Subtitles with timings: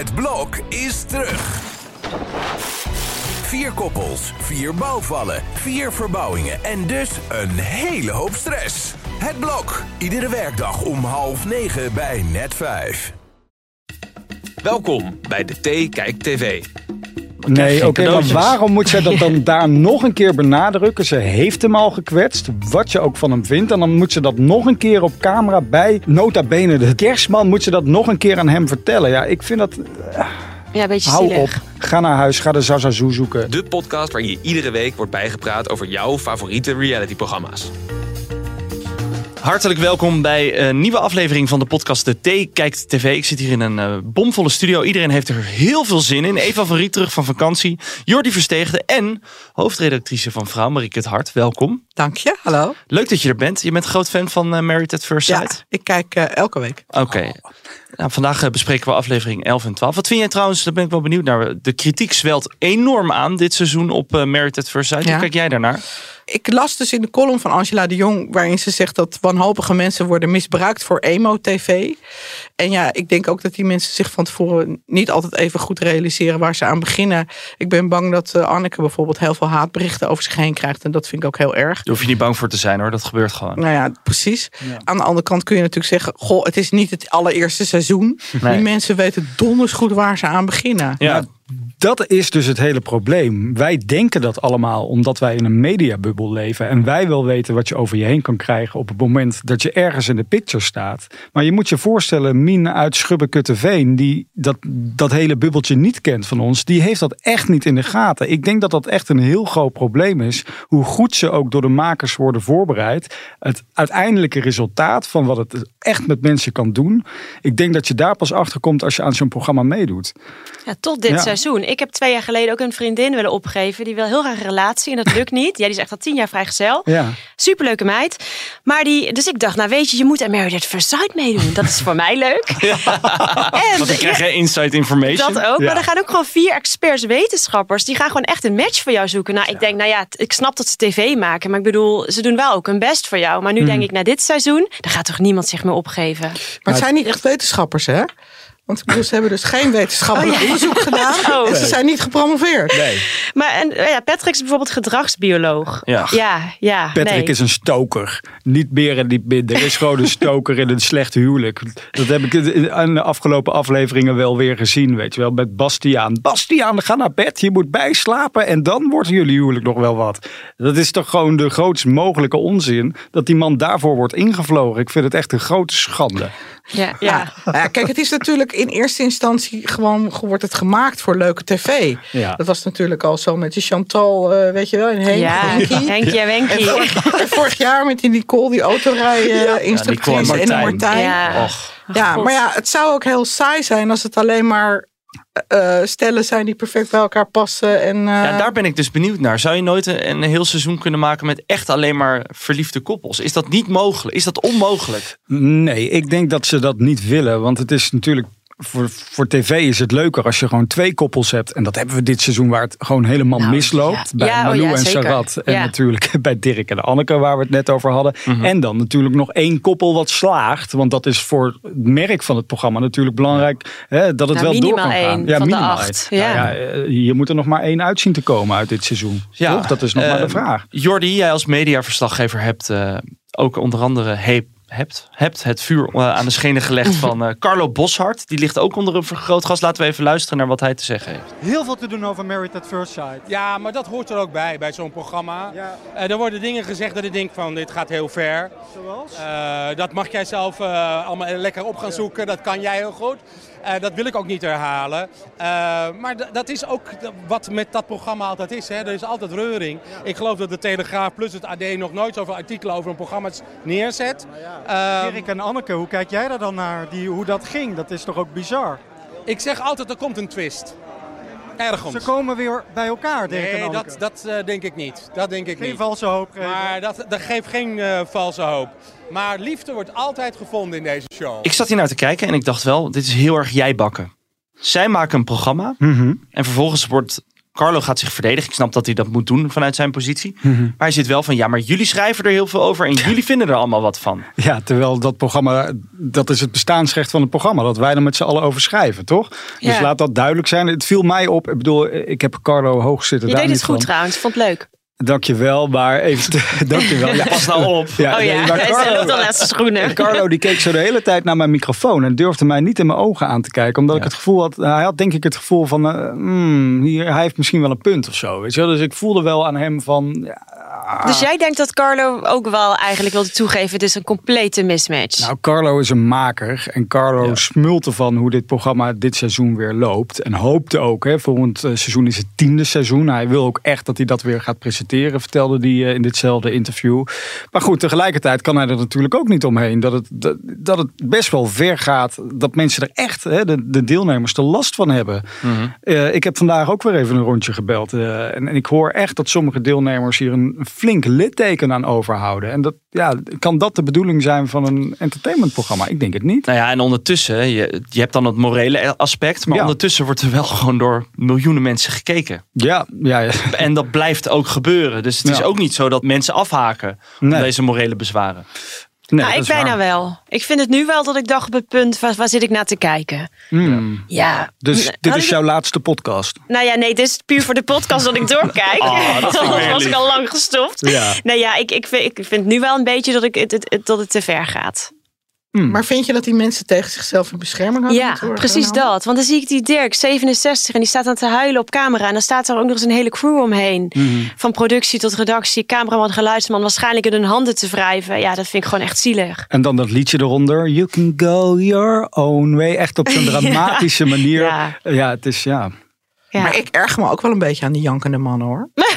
[0.00, 1.60] Het blok is terug.
[3.42, 8.94] Vier koppels, vier bouwvallen, vier verbouwingen en dus een hele hoop stress.
[9.18, 13.12] Het blok, iedere werkdag om half negen bij net vijf.
[14.62, 16.64] Welkom bij de T Kijk TV.
[17.48, 21.04] Nee, oké, maar waarom moet zij dat dan daar nog een keer benadrukken?
[21.04, 23.72] Ze heeft hem al gekwetst, wat je ook van hem vindt.
[23.72, 27.48] En dan moet ze dat nog een keer op camera bij, nota bene de kerstman,
[27.48, 29.10] moet ze dat nog een keer aan hem vertellen.
[29.10, 29.74] Ja, ik vind dat,
[30.72, 31.42] Ja, een beetje hou zielig.
[31.56, 31.62] op.
[31.78, 33.50] Ga naar huis, ga de Zazazoe zoeken.
[33.50, 37.70] De podcast waarin je iedere week wordt bijgepraat over jouw favoriete realityprogramma's.
[39.40, 43.16] Hartelijk welkom bij een nieuwe aflevering van de podcast De T Kijkt TV.
[43.16, 44.82] Ik zit hier in een eh, bomvolle studio.
[44.82, 46.36] Iedereen heeft er heel veel zin in.
[46.36, 47.78] Eva van Riet terug van vakantie.
[48.04, 49.22] Jordi Versteegde en
[49.52, 51.32] hoofdredactrice van Vrouw, Marieke het Hart.
[51.32, 51.86] Welkom.
[52.00, 52.74] Dank je, hallo.
[52.86, 53.62] Leuk dat je er bent.
[53.62, 55.64] Je bent groot fan van eh, Married at First Ja, Sight.
[55.68, 56.84] ik kijk eh, elke week.
[56.88, 57.32] Oké.
[57.96, 59.94] Nou, vandaag eh, bespreken we aflevering 11 en 12.
[59.94, 61.54] Wat vind jij trouwens, daar ben ik wel benieuwd naar.
[61.62, 65.04] De kritiek zwelt enorm aan dit seizoen op eh Married at First Sight.
[65.04, 65.18] Hoe Ja.
[65.18, 65.80] kijk jij daarnaar?
[66.24, 68.28] Ik las dus in de column van Angela de Jong...
[68.32, 71.90] waarin ze zegt dat wanhopige mensen worden misbruikt voor emo-tv.
[72.56, 74.82] En ja, ik denk ook dat die mensen zich van tevoren...
[74.86, 77.26] niet altijd even goed realiseren waar ze aan beginnen.
[77.56, 80.84] Ik ben bang dat Anneke bijvoorbeeld heel veel haatberichten over zich heen krijgt.
[80.84, 81.82] En dat vind ik ook heel erg.
[81.90, 83.58] Daar hoef je niet bang voor te zijn hoor, dat gebeurt gewoon.
[83.58, 84.50] Nou ja, precies.
[84.84, 86.12] Aan de andere kant kun je natuurlijk zeggen...
[86.16, 88.20] goh, het is niet het allereerste seizoen.
[88.40, 88.52] Nee.
[88.52, 90.94] Die mensen weten donders goed waar ze aan beginnen.
[90.98, 91.24] Ja,
[91.80, 93.54] Dat is dus het hele probleem.
[93.54, 96.68] Wij denken dat allemaal omdat wij in een mediabubbel leven.
[96.68, 99.62] En wij wel weten wat je over je heen kan krijgen op het moment dat
[99.62, 101.06] je ergens in de picture staat.
[101.32, 106.26] Maar je moet je voorstellen, Mien uit Schubbekutteveen, die dat, dat hele bubbeltje niet kent
[106.26, 108.30] van ons, die heeft dat echt niet in de gaten.
[108.30, 110.44] Ik denk dat dat echt een heel groot probleem is.
[110.66, 113.16] Hoe goed ze ook door de makers worden voorbereid.
[113.38, 117.04] Het uiteindelijke resultaat van wat het echt met mensen kan doen.
[117.40, 120.12] Ik denk dat je daar pas achter komt als je aan zo'n programma meedoet.
[120.64, 121.18] Ja, tot dit Ja.
[121.18, 121.68] seizoen.
[121.70, 123.84] Ik heb twee jaar geleden ook een vriendin willen opgeven.
[123.84, 125.58] Die wil heel graag een relatie en dat lukt niet.
[125.58, 126.82] Ja, die is echt al tien jaar vrijgezel.
[126.84, 127.12] Ja.
[127.36, 128.24] Superleuke meid.
[128.62, 131.14] Maar die, dus ik dacht, nou weet je, je moet aan Married at First Sight
[131.14, 131.52] meedoen.
[131.52, 132.48] Dat is voor mij leuk.
[133.70, 135.32] En want dan krijg je inside information.
[135.34, 135.58] dat ook.
[135.58, 135.64] Ja.
[135.64, 137.84] Maar er gaan ook gewoon vier experts wetenschappers.
[137.84, 139.34] Die gaan gewoon echt een match voor jou zoeken.
[139.34, 141.50] Nou, ik denk, nou ja, ik snap dat ze tv maken.
[141.50, 143.42] Maar ik bedoel, ze doen wel ook hun best voor jou.
[143.42, 146.26] Maar nu denk ik, na dit seizoen, dan gaat toch niemand zich meer opgeven.
[146.62, 148.02] Maar het zijn niet echt wetenschappers, hè?
[148.70, 150.46] Want ze hebben dus geen wetenschappelijk Oh, ja.
[150.46, 151.14] onderzoek gedaan.
[151.30, 151.48] Oh.
[151.48, 152.76] En ze zijn niet gepromoveerd.
[152.76, 153.02] Nee.
[153.34, 155.82] Maar en, eh, ja, Patrick is bijvoorbeeld gedragsbioloog.
[155.84, 156.06] Ja.
[156.10, 157.22] ja, ja Patrick nee.
[157.22, 158.20] is een stoker.
[158.42, 159.56] Niet meer en niet minder.
[159.56, 161.62] Er is gewoon een stoker in een slecht huwelijk.
[161.90, 164.96] Dat heb ik in de afgelopen afleveringen wel weer gezien.
[164.96, 166.18] Weet je wel, met Bastiaan.
[166.22, 167.40] Bastiaan, ga naar bed.
[167.40, 168.46] Je moet bijslapen.
[168.46, 170.28] En dan wordt jullie huwelijk nog wel wat.
[170.56, 172.94] Dat is toch gewoon de grootst mogelijke onzin.
[173.10, 174.80] Dat die man daarvoor wordt ingevlogen.
[174.80, 176.30] Ik vind het echt een grote schande.
[176.70, 177.32] Ja, ja.
[177.44, 181.94] Ja, kijk, het is natuurlijk in eerste instantie gewoon wordt het gemaakt voor leuke tv.
[182.12, 182.34] Ja.
[182.36, 185.40] Dat was natuurlijk al zo met die Chantal, eh, weet je wel, in Henk, Ja,
[185.46, 185.90] Henkie.
[185.90, 186.70] Henkie en Wenkie.
[187.18, 190.98] En vorig jaar met die Nicole, die autorij-instructrice Nicole en die Martijn.
[190.98, 191.44] Ja.
[191.44, 191.78] Och.
[191.92, 194.88] Ja, maar ja, het zou ook heel saai zijn als het alleen maar
[195.46, 197.82] eh, stellen zijn die perfect bij elkaar passen.
[197.82, 199.38] En, eh, Ja, daar ben ik dus benieuwd naar.
[199.38, 203.20] Zou je nooit een, een heel seizoen kunnen maken met echt alleen maar verliefde koppels?
[203.20, 204.16] Is dat niet mogelijk?
[204.16, 205.18] Is dat onmogelijk?
[205.26, 207.40] Nee, ik denk dat ze dat niet willen.
[207.40, 208.26] Want het is natuurlijk.
[208.62, 211.52] Voor, voor tv is het leuker als je gewoon twee koppels hebt.
[211.52, 213.96] En dat hebben we dit seizoen waar het gewoon helemaal Nou, misloopt.
[213.96, 214.16] ja.
[214.16, 214.78] Bij Ja, oh Malou ja, en.
[214.84, 215.36] Sarat.
[215.36, 215.60] En Ja.
[215.64, 218.14] natuurlijk bij Dirk en Anneke waar we het net over hadden.
[218.24, 218.44] Mhm.
[218.44, 220.72] En dan natuurlijk nog één koppel wat slaagt.
[220.72, 223.84] Want dat is voor het merk van het programma natuurlijk belangrijk.
[223.88, 225.24] Hè, dat het Nou, wel door minimaal kan gaan.
[225.24, 226.06] de minimaal acht.
[226.10, 226.34] Ja.
[226.34, 229.22] Nou eh, je moet er nog maar één uit zien te komen uit dit seizoen.
[229.36, 229.66] Toch?
[229.66, 230.66] Dat is nog maar de eh, vraag.
[230.68, 232.96] Jordi, jij als mediaverslaggever hebt eh,
[233.38, 237.34] ook onder andere he- hebt, hebt het vuur eh, aan de schenen gelegd van eh,
[237.38, 238.28] Carlo Boshart.
[238.28, 239.60] Die ligt ook onder een vergrootglas.
[239.60, 241.34] Laten we even luisteren naar wat hij te zeggen heeft.
[241.38, 243.20] heel veel te doen over Married at First Sight.
[243.26, 245.50] Ja, maar dat hoort er ook bij, bij zo'n programma.
[245.54, 245.78] Ja.
[245.94, 248.50] Eh, er worden dingen gezegd dat ik denk van dit gaat heel ver.
[248.74, 249.16] Zoals?
[249.18, 252.92] Eh, dat mag jij zelf eh, allemaal lekker op gaan zoeken, dat kan jij heel
[252.92, 253.16] goed.
[253.62, 255.08] Eh, dat wil ik ook niet herhalen.
[255.36, 255.46] Eh,
[255.98, 256.82] maar dat is ook
[257.26, 258.68] wat met dat programma altijd is.
[258.68, 258.74] Hè.
[258.74, 259.80] Er is altijd reuring.
[260.02, 263.28] Ik geloof dat de Telegraaf plus het AD nog nooit zoveel artikelen over een programma
[263.62, 264.26] neerzet.
[264.66, 266.88] Eh, Erik en Anneke, hoe kijk jij daar dan naar?
[266.88, 268.78] Die, hoe dat ging, dat is toch ook bizar?
[269.24, 270.76] ik zeg altijd, er komt een twist.
[271.56, 271.92] Ergens.
[271.92, 275.10] Ze komen weer bij elkaar, Dirk en Nee, dat, dat eh, denk ik niet.
[275.14, 275.76] Dat denk ik Geen niet.
[275.76, 276.50] valse hoop geven.
[276.50, 278.68] Maar dat, dat geeft geen valse hoop.
[279.10, 281.38] Maar liefde wordt altijd gevonden in deze show.
[281.42, 283.74] Ik zat hier naar te kijken en ik dacht wel, dit is heel erg jij
[283.74, 284.12] bakken.
[284.54, 286.14] Zij maken een programma Mhm.
[286.30, 287.22] en vervolgens wordt
[287.52, 288.48] Carlo gaat zich verdedigen.
[288.48, 290.36] Ik snap dat hij dat moet doen vanuit zijn positie.
[290.42, 293.24] Maar hij zit wel van, ja, maar jullie schrijven er heel veel over en jullie
[293.24, 294.22] vinden er allemaal wat van.
[294.34, 297.62] Ja, terwijl dat programma, dat is het bestaansrecht van het programma.
[297.62, 299.28] Dat wij er met z'n allen over schrijven, toch?
[299.60, 300.66] Dus laat dat duidelijk zijn.
[300.66, 301.50] Het viel mij op.
[301.50, 303.28] Ik bedoel, ik heb Carlo hoog zitten.
[303.28, 303.84] Je daar deed het goed van.
[303.84, 304.68] trouwens, vond het leuk.
[305.04, 306.30] Dankjewel, maar even...
[306.30, 307.14] te- Dankjewel.
[307.14, 307.88] Ja, Pas nou op.
[307.96, 309.94] Ja, oh ja, nee, maar Carlo- naast zijn schoenen.
[309.94, 312.86] Carlo die keek zo de hele tijd naar mijn microfoon en durfde mij niet in
[312.86, 313.80] mijn ogen aan te kijken.
[313.82, 317.12] Omdat ik het gevoel had, hij had denk ik het gevoel van, eh, hmm, hier,
[317.12, 318.40] hij heeft misschien wel een punt of zo.
[318.40, 318.70] Weet je wel?
[318.70, 320.42] Dus ik voelde wel aan hem van, ja,
[321.06, 325.20] Dus jij denkt dat Carlo ook wel eigenlijk wilde toegeven, het is een complete mismatch.
[325.20, 326.66] Nou, Carlo is een maker.
[326.72, 330.22] En Carlo smult ervan hoe dit programma dit seizoen weer loopt.
[330.22, 333.08] En hoopte ook, hè, volgend eh, seizoen is het tiende seizoen.
[333.08, 336.52] Hij wil ook echt dat hij dat weer gaat presenteren, vertelde hij eh, in ditzelfde
[336.52, 337.04] interview.
[337.50, 339.80] Maar goed, tegelijkertijd kan hij er natuurlijk ook niet omheen.
[339.80, 343.70] Dat het, dat, dat het best wel ver gaat dat mensen er echt, hè, de,
[343.70, 345.22] de deelnemers, er last van hebben.
[345.80, 347.92] Eh, ik heb vandaag ook weer even een rondje gebeld.
[347.92, 352.50] eh, en, en ik hoor echt dat sommige deelnemers hier een flink litteken aan overhouden.
[352.52, 355.86] En dat, ja, kan dat de bedoeling zijn van een entertainmentprogramma?
[355.86, 356.46] Ik denk het niet.
[356.46, 359.62] Nou ja, en ondertussen, je, je hebt dan het morele aspect, maar Ja.
[359.62, 362.44] ondertussen wordt er wel gewoon door miljoenen mensen gekeken.
[362.52, 363.30] Ja, ja, ja.
[363.56, 365.02] En dat blijft ook gebeuren.
[365.02, 367.42] Dus het is ook niet zo dat mensen afhaken om Nee.
[367.42, 368.44] deze morele bezwaren.
[369.10, 369.76] Nee, nou, ik bijna waar.
[369.78, 370.18] wel.
[370.28, 372.50] Ik vind het nu wel dat ik dacht op het punt, waar, waar zit ik
[372.50, 373.30] naar te kijken?
[373.48, 374.04] Hmm.
[374.06, 374.50] Ja.
[374.58, 376.38] Dus dit is jouw laatste podcast.
[376.48, 378.82] Nou ja, nee, dit is puur voor de podcast dat ik doorkijk.
[378.82, 380.88] Oh, dat Anders was ik al lang gestopt.
[380.90, 381.12] Ja.
[381.22, 383.66] Nee, ja, ik, ik, vind, ik vind nu wel een beetje dat, ik, het, het,
[383.68, 384.90] het- dat het te ver gaat.
[385.50, 389.04] Maar vind je dat die mensen tegen zichzelf in bescherming hadden Ja, worden precies dat.
[389.04, 392.06] Want dan zie ik die Dirk, 67, en die staat aan te huilen op camera.
[392.06, 393.92] En dan staat er ook nog eens een hele crew omheen.
[394.36, 396.60] Van productie tot redactie, cameraman, geluidsman.
[396.60, 398.20] Waarschijnlijk in hun handen te wrijven.
[398.20, 399.44] Ja, dat vind ik gewoon echt zielig.
[399.48, 400.68] En dan dat liedje eronder.
[400.68, 402.74] You can go your own way.
[402.74, 404.42] Echt op zo'n dramatische manier.
[404.42, 404.78] Ja.
[404.82, 405.10] Ja.
[405.10, 405.70] het is ja.
[406.30, 406.42] Ja.
[406.42, 408.70] Maar ik erg me ook wel een beetje aan die jankende mannen hoor.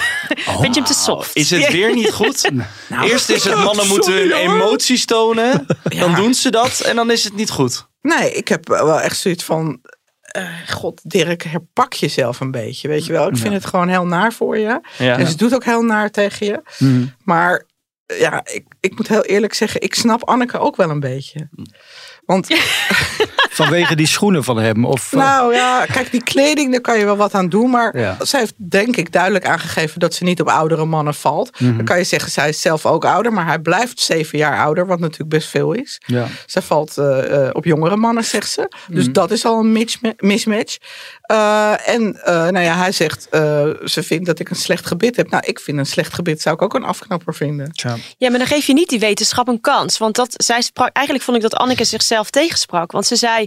[0.62, 1.36] Vind je hem te soft?
[1.36, 2.50] Is het weer niet goed?
[2.90, 5.66] Nou, Eerst is het mannen moeten hun emoties tonen.
[5.84, 7.88] Dan doen ze dat en dan is het niet goed.
[8.02, 9.80] Nee, ik heb wel echt zoiets van.
[10.22, 12.88] eh, God, Dirk, herpak jezelf een beetje.
[12.88, 14.82] Weet je wel, ik vind het gewoon heel naar voor je.
[14.98, 15.18] Ja.
[15.18, 16.62] En ze doet ook heel naar tegen je.
[16.78, 17.06] Mhm.
[17.24, 17.66] Maar
[18.06, 21.50] ja, ik, ik moet heel eerlijk zeggen, ik snap Anneke ook wel een beetje.
[22.26, 22.48] Want
[23.54, 24.86] Vanwege die schoenen van hem.
[24.86, 27.70] Of, eh, nou ja, kijk, die kleding, daar kan je wel wat aan doen.
[27.70, 28.16] Maar Ja.
[28.20, 31.60] zij heeft denk ik duidelijk aangegeven dat ze niet op oudere mannen valt.
[31.60, 31.76] Mhm.
[31.76, 33.34] Dan kan je zeggen, zij is zelf ook ouder.
[33.34, 36.02] Maar hij blijft zeven jaar ouder, wat natuurlijk best veel is.
[36.06, 36.28] ja.
[36.46, 38.72] Zij valt eh, eh, op jongere mannen, zegt ze.
[38.88, 39.14] Dus Mhm.
[39.14, 40.78] dat is al een misma- mismatch.
[41.34, 45.16] Eh, en eh, nou ja, hij zegt, eh, ze vindt dat ik een slecht gebit
[45.16, 45.30] heb.
[45.30, 47.72] Nou, ik vind een slecht gebit, zou ik ook een afknapper vinden.
[47.72, 47.96] Tja.
[48.18, 49.98] Ja, maar dan geef je niet die wetenschap een kans.
[49.98, 52.92] Want dat, zij sprak, eigenlijk vond ik dat Anneke zichzelf tegensprak.
[52.92, 53.46] Want ze zei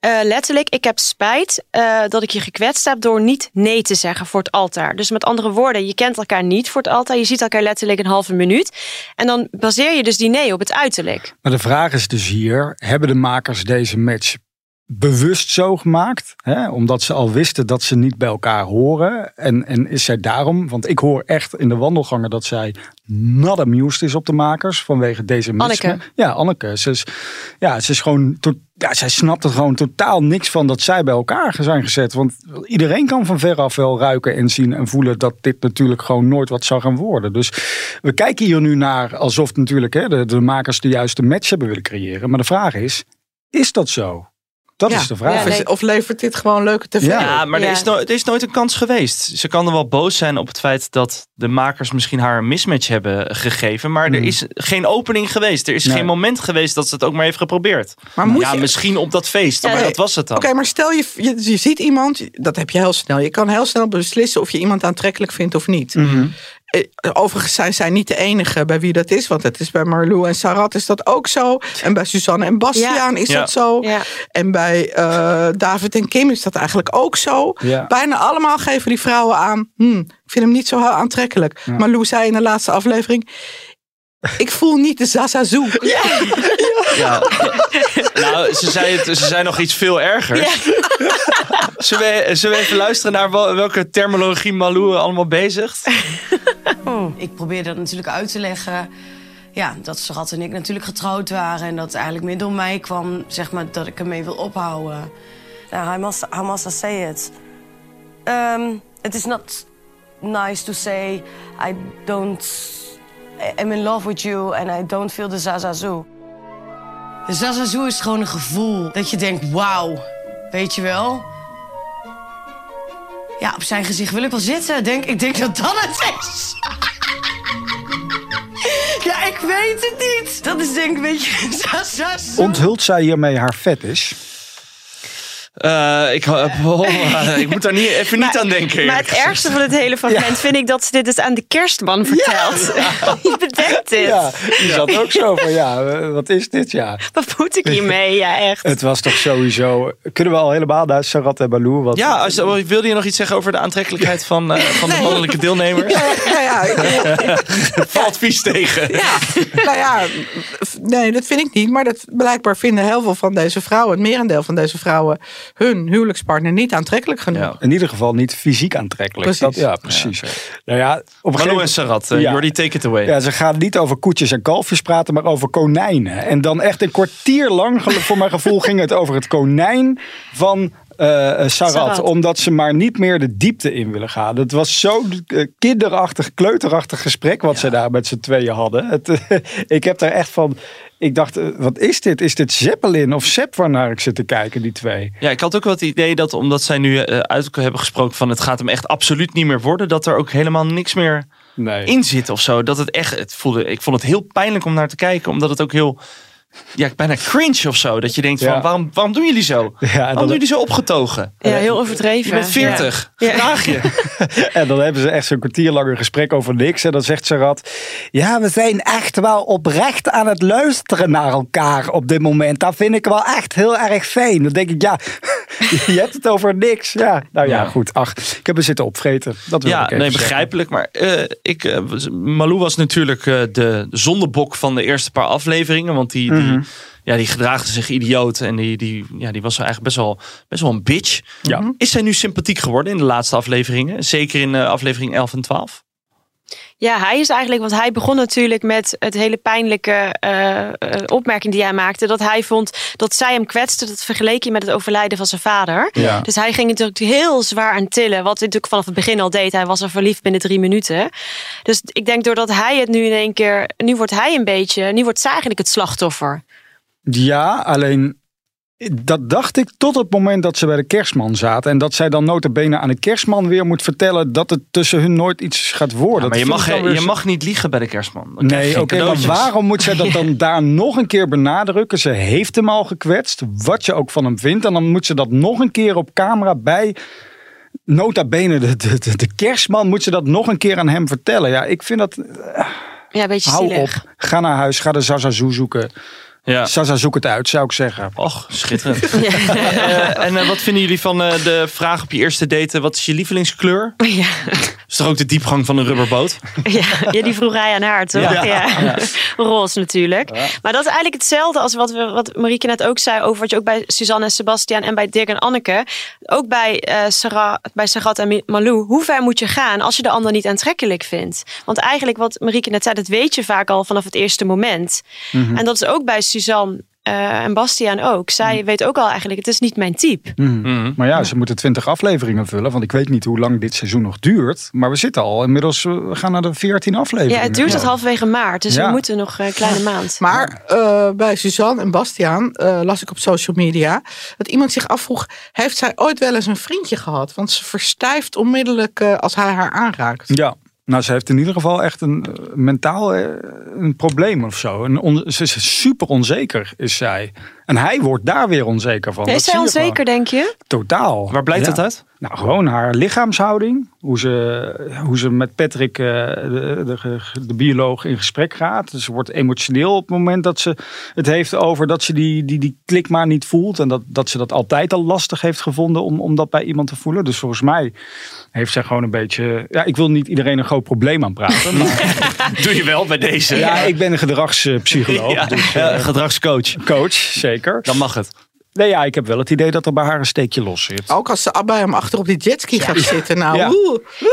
[0.00, 3.94] eh, letterlijk, ik heb spijt eh, dat ik je gekwetst heb door niet nee te
[3.94, 4.96] zeggen voor het altaar.
[4.96, 7.16] Dus met andere woorden, je kent elkaar niet voor het altaar.
[7.16, 8.76] Je ziet elkaar letterlijk een halve minuut.
[9.14, 11.34] En dan baseer je dus die nee op het uiterlijk.
[11.42, 14.36] Maar de vraag is dus hier: hebben de makers deze match
[14.86, 16.34] bewust zo gemaakt?
[16.36, 16.70] Hè?
[16.70, 19.36] Omdat ze al wisten dat ze niet bij elkaar horen.
[19.36, 22.74] En, en is zij daarom, want ik hoor echt in de wandelgangen dat zij
[23.06, 25.84] not amused is op de makers vanwege deze match.
[25.84, 26.04] Anneke.
[26.14, 26.78] Ja, Anneke.
[26.78, 27.04] Ze is,
[27.58, 28.38] ja, ze is gewoon.
[28.74, 32.12] Ja, zij snapt er gewoon totaal niks van dat zij bij elkaar zijn gezet.
[32.12, 32.34] Want
[32.64, 36.48] iedereen kan van veraf wel ruiken en zien en voelen dat dit natuurlijk gewoon nooit
[36.48, 37.32] wat zou gaan worden.
[37.32, 37.52] Dus
[38.00, 41.68] we kijken hier nu naar alsof natuurlijk hè, de, de makers de juiste match hebben
[41.68, 42.28] willen creëren.
[42.28, 43.04] Maar de vraag is,
[43.50, 44.26] is dat zo?
[44.82, 45.00] Dat Ja.
[45.00, 45.32] is de vraag.
[45.34, 45.66] Ja, Of, is- nee.
[45.68, 47.06] of levert dit gewoon leuke tv?
[47.06, 47.20] Ja.
[47.20, 47.66] Ja, maar Ja.
[47.66, 49.38] Er, is no- er is nooit een kans geweest.
[49.38, 52.48] Ze kan er wel boos zijn op het feit dat de makers misschien haar een
[52.48, 53.92] mismatch hebben gegeven.
[53.92, 54.24] Maar er Hmm.
[54.24, 55.68] is geen opening geweest.
[55.68, 55.96] Er is Nee.
[55.96, 57.94] geen moment geweest dat ze het ook maar heeft geprobeerd.
[58.14, 59.86] Maar moet ja, je- misschien op dat feest, Ja, maar nee.
[59.86, 60.36] dat was het dan.
[60.36, 63.18] Oké, maar stel je, je, je ziet iemand, dat heb je heel snel.
[63.18, 65.94] Je kan heel snel beslissen of je iemand aantrekkelijk vindt of niet.
[65.94, 66.26] Mhm.
[67.12, 69.26] Overigens zijn zij niet de enige bij wie dat is.
[69.26, 71.58] Want het is bij Marlou en Sarat is dat ook zo.
[71.82, 73.38] En bij Suzanne en Bastiaan is Ja.
[73.40, 73.78] dat zo.
[73.80, 74.00] Ja.
[74.30, 77.52] En bij eh, David en Kim is dat eigenlijk ook zo.
[77.58, 77.86] Ja.
[77.86, 79.70] Bijna allemaal geven die vrouwen aan.
[79.76, 81.60] Hm, ik vind hem niet zo heel aantrekkelijk.
[81.64, 81.72] Ja.
[81.76, 83.28] Marlou zei in de laatste aflevering.
[84.38, 85.68] Ik voel niet de Zazazoe.
[86.96, 87.22] Ja.
[88.14, 90.40] nou, ze zei, het, ze zei nog iets veel ergers.
[91.76, 95.86] Zullen, we, zullen we even luisteren naar wel- welke terminologie Malou allemaal bezigt?
[97.16, 98.90] Ik probeerde dat natuurlijk uit te leggen.
[99.52, 101.66] Ja, dat Sarat en ik natuurlijk getrouwd waren.
[101.66, 105.10] En dat eigenlijk meer door mij kwam, zeg maar, dat ik ermee wil ophouden.
[105.70, 107.30] Nou, I must, I must say it.
[108.24, 109.66] Um, it is not
[110.20, 111.22] nice to say
[111.68, 111.74] I
[112.04, 112.44] don't...
[113.60, 116.04] I'm in love with you and I don't feel the zazazoe.
[117.26, 120.02] De zazazoe is gewoon een gevoel dat je denkt, wauw,
[120.50, 121.22] weet je wel?
[123.40, 124.84] Ja, op zijn gezicht wil ik wel zitten.
[124.84, 126.54] Denk, ik denk dat dat het is.
[129.08, 130.44] ja, ik weet het niet.
[130.44, 131.58] Dat is denk ik een beetje...
[131.68, 132.42] zo, zo, zo.
[132.42, 134.12] Onthult zij hiermee haar fetish?
[135.52, 136.26] Eh, ik,
[136.64, 136.88] oh,
[137.38, 138.86] ik moet daar niet, even niet aan denken.
[138.86, 141.44] Maar het ergste van het hele fragment vind ik dat ze dit dus aan de
[141.48, 142.60] kerstman vertelt.
[143.22, 144.06] Je bedenkt dit.
[144.06, 146.70] Ja, die zat ook zo van, ja, eh, wat is dit?
[146.70, 146.98] Ja.
[147.12, 148.14] Wat moet ik hiermee?
[148.14, 148.62] Ja, echt.
[148.62, 149.92] Het was toch sowieso...
[150.12, 151.82] Kunnen we al helemaal naar Sarat en Baloo?
[151.82, 152.34] Wat, Ja, als,
[152.66, 155.92] wilde je nog iets zeggen over de aantrekkelijkheid van, eh, van de mannelijke deelnemers?
[155.92, 157.38] Ja, ja,
[157.88, 158.92] Valt vies tegen.
[158.92, 159.18] ja,
[159.52, 160.00] nou ja,
[160.82, 161.70] nee, dat vind ik niet.
[161.70, 165.18] Maar dat blijkbaar vinden heel veel van deze vrouwen, het merendeel van deze vrouwen,
[165.54, 167.42] hun huwelijkspartner niet aantrekkelijk genoeg.
[167.42, 167.56] Ja.
[167.58, 169.28] In ieder geval niet fysiek aantrekkelijk.
[169.28, 169.40] Precies.
[169.40, 170.20] Dat, ja, precies.
[170.64, 171.70] nou ja, op een gegeven Hallo en moment...
[171.70, 172.30] Sarat, uh, Ja.
[172.30, 173.06] Jordi, take it away.
[173.06, 176.26] Ja, ze gaan niet over koetjes en kalfjes praten, maar over konijnen.
[176.26, 179.98] En dan echt een kwartier lang, voor mijn gevoel, ging het over het konijn
[180.32, 181.50] van Sarat.
[181.50, 182.00] Sarat.
[182.00, 184.36] Omdat ze maar niet meer de diepte in willen gaan.
[184.36, 188.86] Het was zo'n eh, kinderachtig, kleuterachtig gesprek wat ze daar met z'n tweeën hadden.
[188.86, 189.38] Het, eh,
[189.76, 190.56] ik heb daar echt van...
[191.02, 192.20] Ik dacht, eh, wat is dit?
[192.20, 195.12] Is dit Zeppelin of Sepp waarnaar ik zit te kijken, die twee?
[195.20, 198.16] Ja, ik had ook wel het idee dat omdat zij nu eh, uit hebben gesproken
[198.16, 201.24] van het gaat hem echt absoluut niet meer worden, dat er ook helemaal niks meer
[201.54, 201.84] Nee.
[201.84, 202.62] in zit of zo.
[202.62, 205.50] Dat het echt, het voelde, ik vond het heel pijnlijk om naar te kijken, omdat
[205.50, 205.98] het ook heel,
[206.74, 208.00] ja, bijna cringe of zo.
[208.00, 208.52] Dat je denkt Ja.
[208.52, 209.74] van, waarom, waarom doen jullie zo?
[209.78, 211.34] Ja, waarom dan, doen jullie zo opgetogen?
[211.38, 212.30] Ja, heel overdreven.
[212.30, 213.30] Je bent 40, Ja.
[213.30, 213.80] gedraag je.
[214.60, 216.84] en dan hebben ze echt zo'n kwartier lang een gesprek over niks.
[216.84, 217.70] En dan zegt Sarat,
[218.10, 222.58] ja, we zijn echt wel oprecht aan het luisteren naar elkaar op dit moment.
[222.58, 224.42] Dat vind ik wel echt heel erg fijn.
[224.42, 224.98] Dan denk ik, ja,
[225.86, 226.92] je hebt het over niks.
[226.92, 227.68] Ja, nou ja, Ja.
[227.68, 227.94] goed.
[227.94, 229.34] Ach, ik heb er zitten opvreten.
[229.48, 230.28] Dat wil ik Ja, even nee, zeggen.
[230.28, 230.70] begrijpelijk.
[230.70, 231.78] Maar eh, ik, eh,
[232.10, 235.94] Malou was natuurlijk eh, de zondebok van de eerste paar afleveringen.
[235.94, 236.62] Want die, die, Mhm.
[237.04, 238.40] ja, die gedraagde zich idioot.
[238.40, 241.20] En die, die, ja, die was eigenlijk best wel, best wel een bitch.
[241.42, 241.72] Ja.
[241.76, 244.04] Is zij nu sympathiek geworden in de laatste afleveringen?
[244.04, 245.84] Zeker in eh, aflevering 11 en 12?
[246.76, 250.74] Ja, hij is eigenlijk, want hij begon natuurlijk met het hele pijnlijke eh, eh,
[251.06, 252.06] opmerking die hij maakte.
[252.06, 253.86] Dat hij vond dat zij hem kwetste.
[253.86, 255.88] Dat vergeleek je met het overlijden van zijn vader.
[255.92, 256.20] Ja.
[256.20, 258.24] Dus hij ging natuurlijk heel zwaar aan tillen.
[258.24, 259.52] Wat hij natuurlijk vanaf het begin al deed.
[259.52, 261.08] Hij was er verliefd binnen drie minuten.
[261.62, 263.70] Dus ik denk doordat hij het nu in één keer.
[263.76, 264.92] Nu wordt hij een beetje.
[264.92, 266.42] Nu wordt zij eigenlijk het slachtoffer.
[267.00, 268.21] Ja, alleen
[269.02, 271.70] dat dacht ik tot het moment dat ze bij de kerstman zaten.
[271.70, 275.12] En dat zij dan notabene aan de kerstman weer moet vertellen dat het tussen hun
[275.14, 276.22] nooit iets gaat worden.
[276.22, 278.30] Ja, maar je mag, je weer zo- mag niet liegen bij de kerstman.
[278.34, 281.98] Dan je Nee, oké, maar waarom moet zij dat dan daar nog een keer benadrukken?
[281.98, 284.64] Ze heeft hem al gekwetst, wat je ook van hem vindt.
[284.64, 286.96] En dan moet ze dat nog een keer op camera bij...
[287.84, 291.08] Nota bene, de, de, de, de kerstman moet ze dat nog een keer aan hem
[291.08, 291.50] vertellen.
[291.50, 292.16] Ja, ik vind dat...
[293.10, 294.02] Ja, een beetje Hou zielig.
[294.04, 295.90] op, ga naar huis, ga de Zazazoe zoeken.
[296.44, 296.66] Ja.
[296.66, 298.10] Zaza, zoek het uit, zou ik zeggen.
[298.14, 299.10] Och, schitterend.
[299.52, 302.80] Eh, en eh, wat vinden jullie van eh, de vraag op je eerste date?
[302.80, 303.94] Wat is je lievelingskleur?
[304.12, 304.26] Ja.
[304.88, 306.38] is toch ook de diepgang van een rubberboot?
[306.62, 308.22] Ja, ja, die vroeg hij aan haar, toch?
[308.22, 308.44] Ja.
[308.44, 308.98] Ja.
[309.36, 310.30] Roze natuurlijk.
[310.62, 313.22] Maar dat is eigenlijk hetzelfde als wat, we, wat Marieke net ook zei...
[313.22, 315.86] over wat je ook bij Suzanne en Sebastian en bij Dirk en Anneke...
[316.20, 318.84] ook bij, eh Sarah, bij Sarat en Malou...
[318.84, 321.42] hoe ver moet je gaan als je de ander niet aantrekkelijk vindt?
[321.64, 322.94] Want eigenlijk wat Marieke net zei...
[322.94, 325.02] dat weet je vaak al vanaf het eerste moment.
[325.32, 325.56] Mhm.
[325.56, 328.30] En dat is ook bij Suzanne eh, en Bastiaan ook.
[328.30, 328.64] Zij Mhm.
[328.64, 329.38] weet ook al eigenlijk...
[329.38, 330.32] het is niet mijn type.
[330.36, 330.92] Mhm.
[330.96, 332.70] Maar ja, ze moeten 20 afleveringen vullen.
[332.70, 334.68] Want ik weet niet hoe lang dit seizoen nog duurt.
[334.72, 337.38] Maar we zitten al inmiddels, eh, we gaan naar de 14 afleveringen.
[337.40, 338.62] Ja, het duurt tot halverwege maart.
[338.62, 338.84] Dus Ja.
[338.86, 340.16] we moeten nog een kleine maand.
[340.20, 344.02] Maar eh, bij Suzanne en Bastiaan eh, las ik op social media
[344.36, 347.34] dat iemand zich afvroeg: heeft zij ooit wel eens een vriendje gehad?
[347.34, 350.36] Want ze verstijft onmiddellijk eh, als hij haar aanraakt.
[350.36, 353.24] Ja, nou ze heeft in ieder geval echt een eh, mentaal eh,
[353.78, 354.84] een probleem of zo.
[354.84, 357.32] Een on- ze is super onzeker, is zij.
[357.64, 359.26] En hij wordt daar weer onzeker van.
[359.26, 360.54] is Dat zij zie je onzeker, denk je?
[360.66, 361.32] Totaal.
[361.32, 361.70] Waar blijkt Ja.
[361.72, 362.04] dat uit?
[362.22, 363.90] Nou, gewoon haar lichaamshouding.
[364.00, 368.90] Hoe ze, hoe ze met Patrick, eh, de, de, de bioloog, in gesprek gaat.
[368.90, 370.76] Dus ze wordt emotioneel op het moment dat ze
[371.14, 373.78] het heeft over dat ze die, die, die klik maar niet voelt.
[373.78, 376.88] En dat, dat ze dat altijd al lastig heeft gevonden om, om dat bij iemand
[376.88, 377.24] te voelen.
[377.24, 377.92] Dus volgens mij
[378.50, 379.66] heeft zij gewoon een beetje...
[379.70, 381.76] Ja, ik wil niet iedereen een groot probleem aanpraten.
[381.76, 382.22] Maar
[382.62, 383.56] Doe je wel bij deze.
[383.56, 385.32] ja, ik ben een gedragspsycholoog.
[385.32, 386.84] Ja, Dus, eh, gedragscoach.
[386.84, 387.82] coach, zeker.
[387.82, 388.50] Dan mag het.
[388.72, 391.10] Nee, ja, ik heb wel het idee dat er bij haar een steekje los zit.
[391.10, 393.38] Ook als ze bij hem achter op die jetski gaat zitten.
[393.38, 393.56] Nou,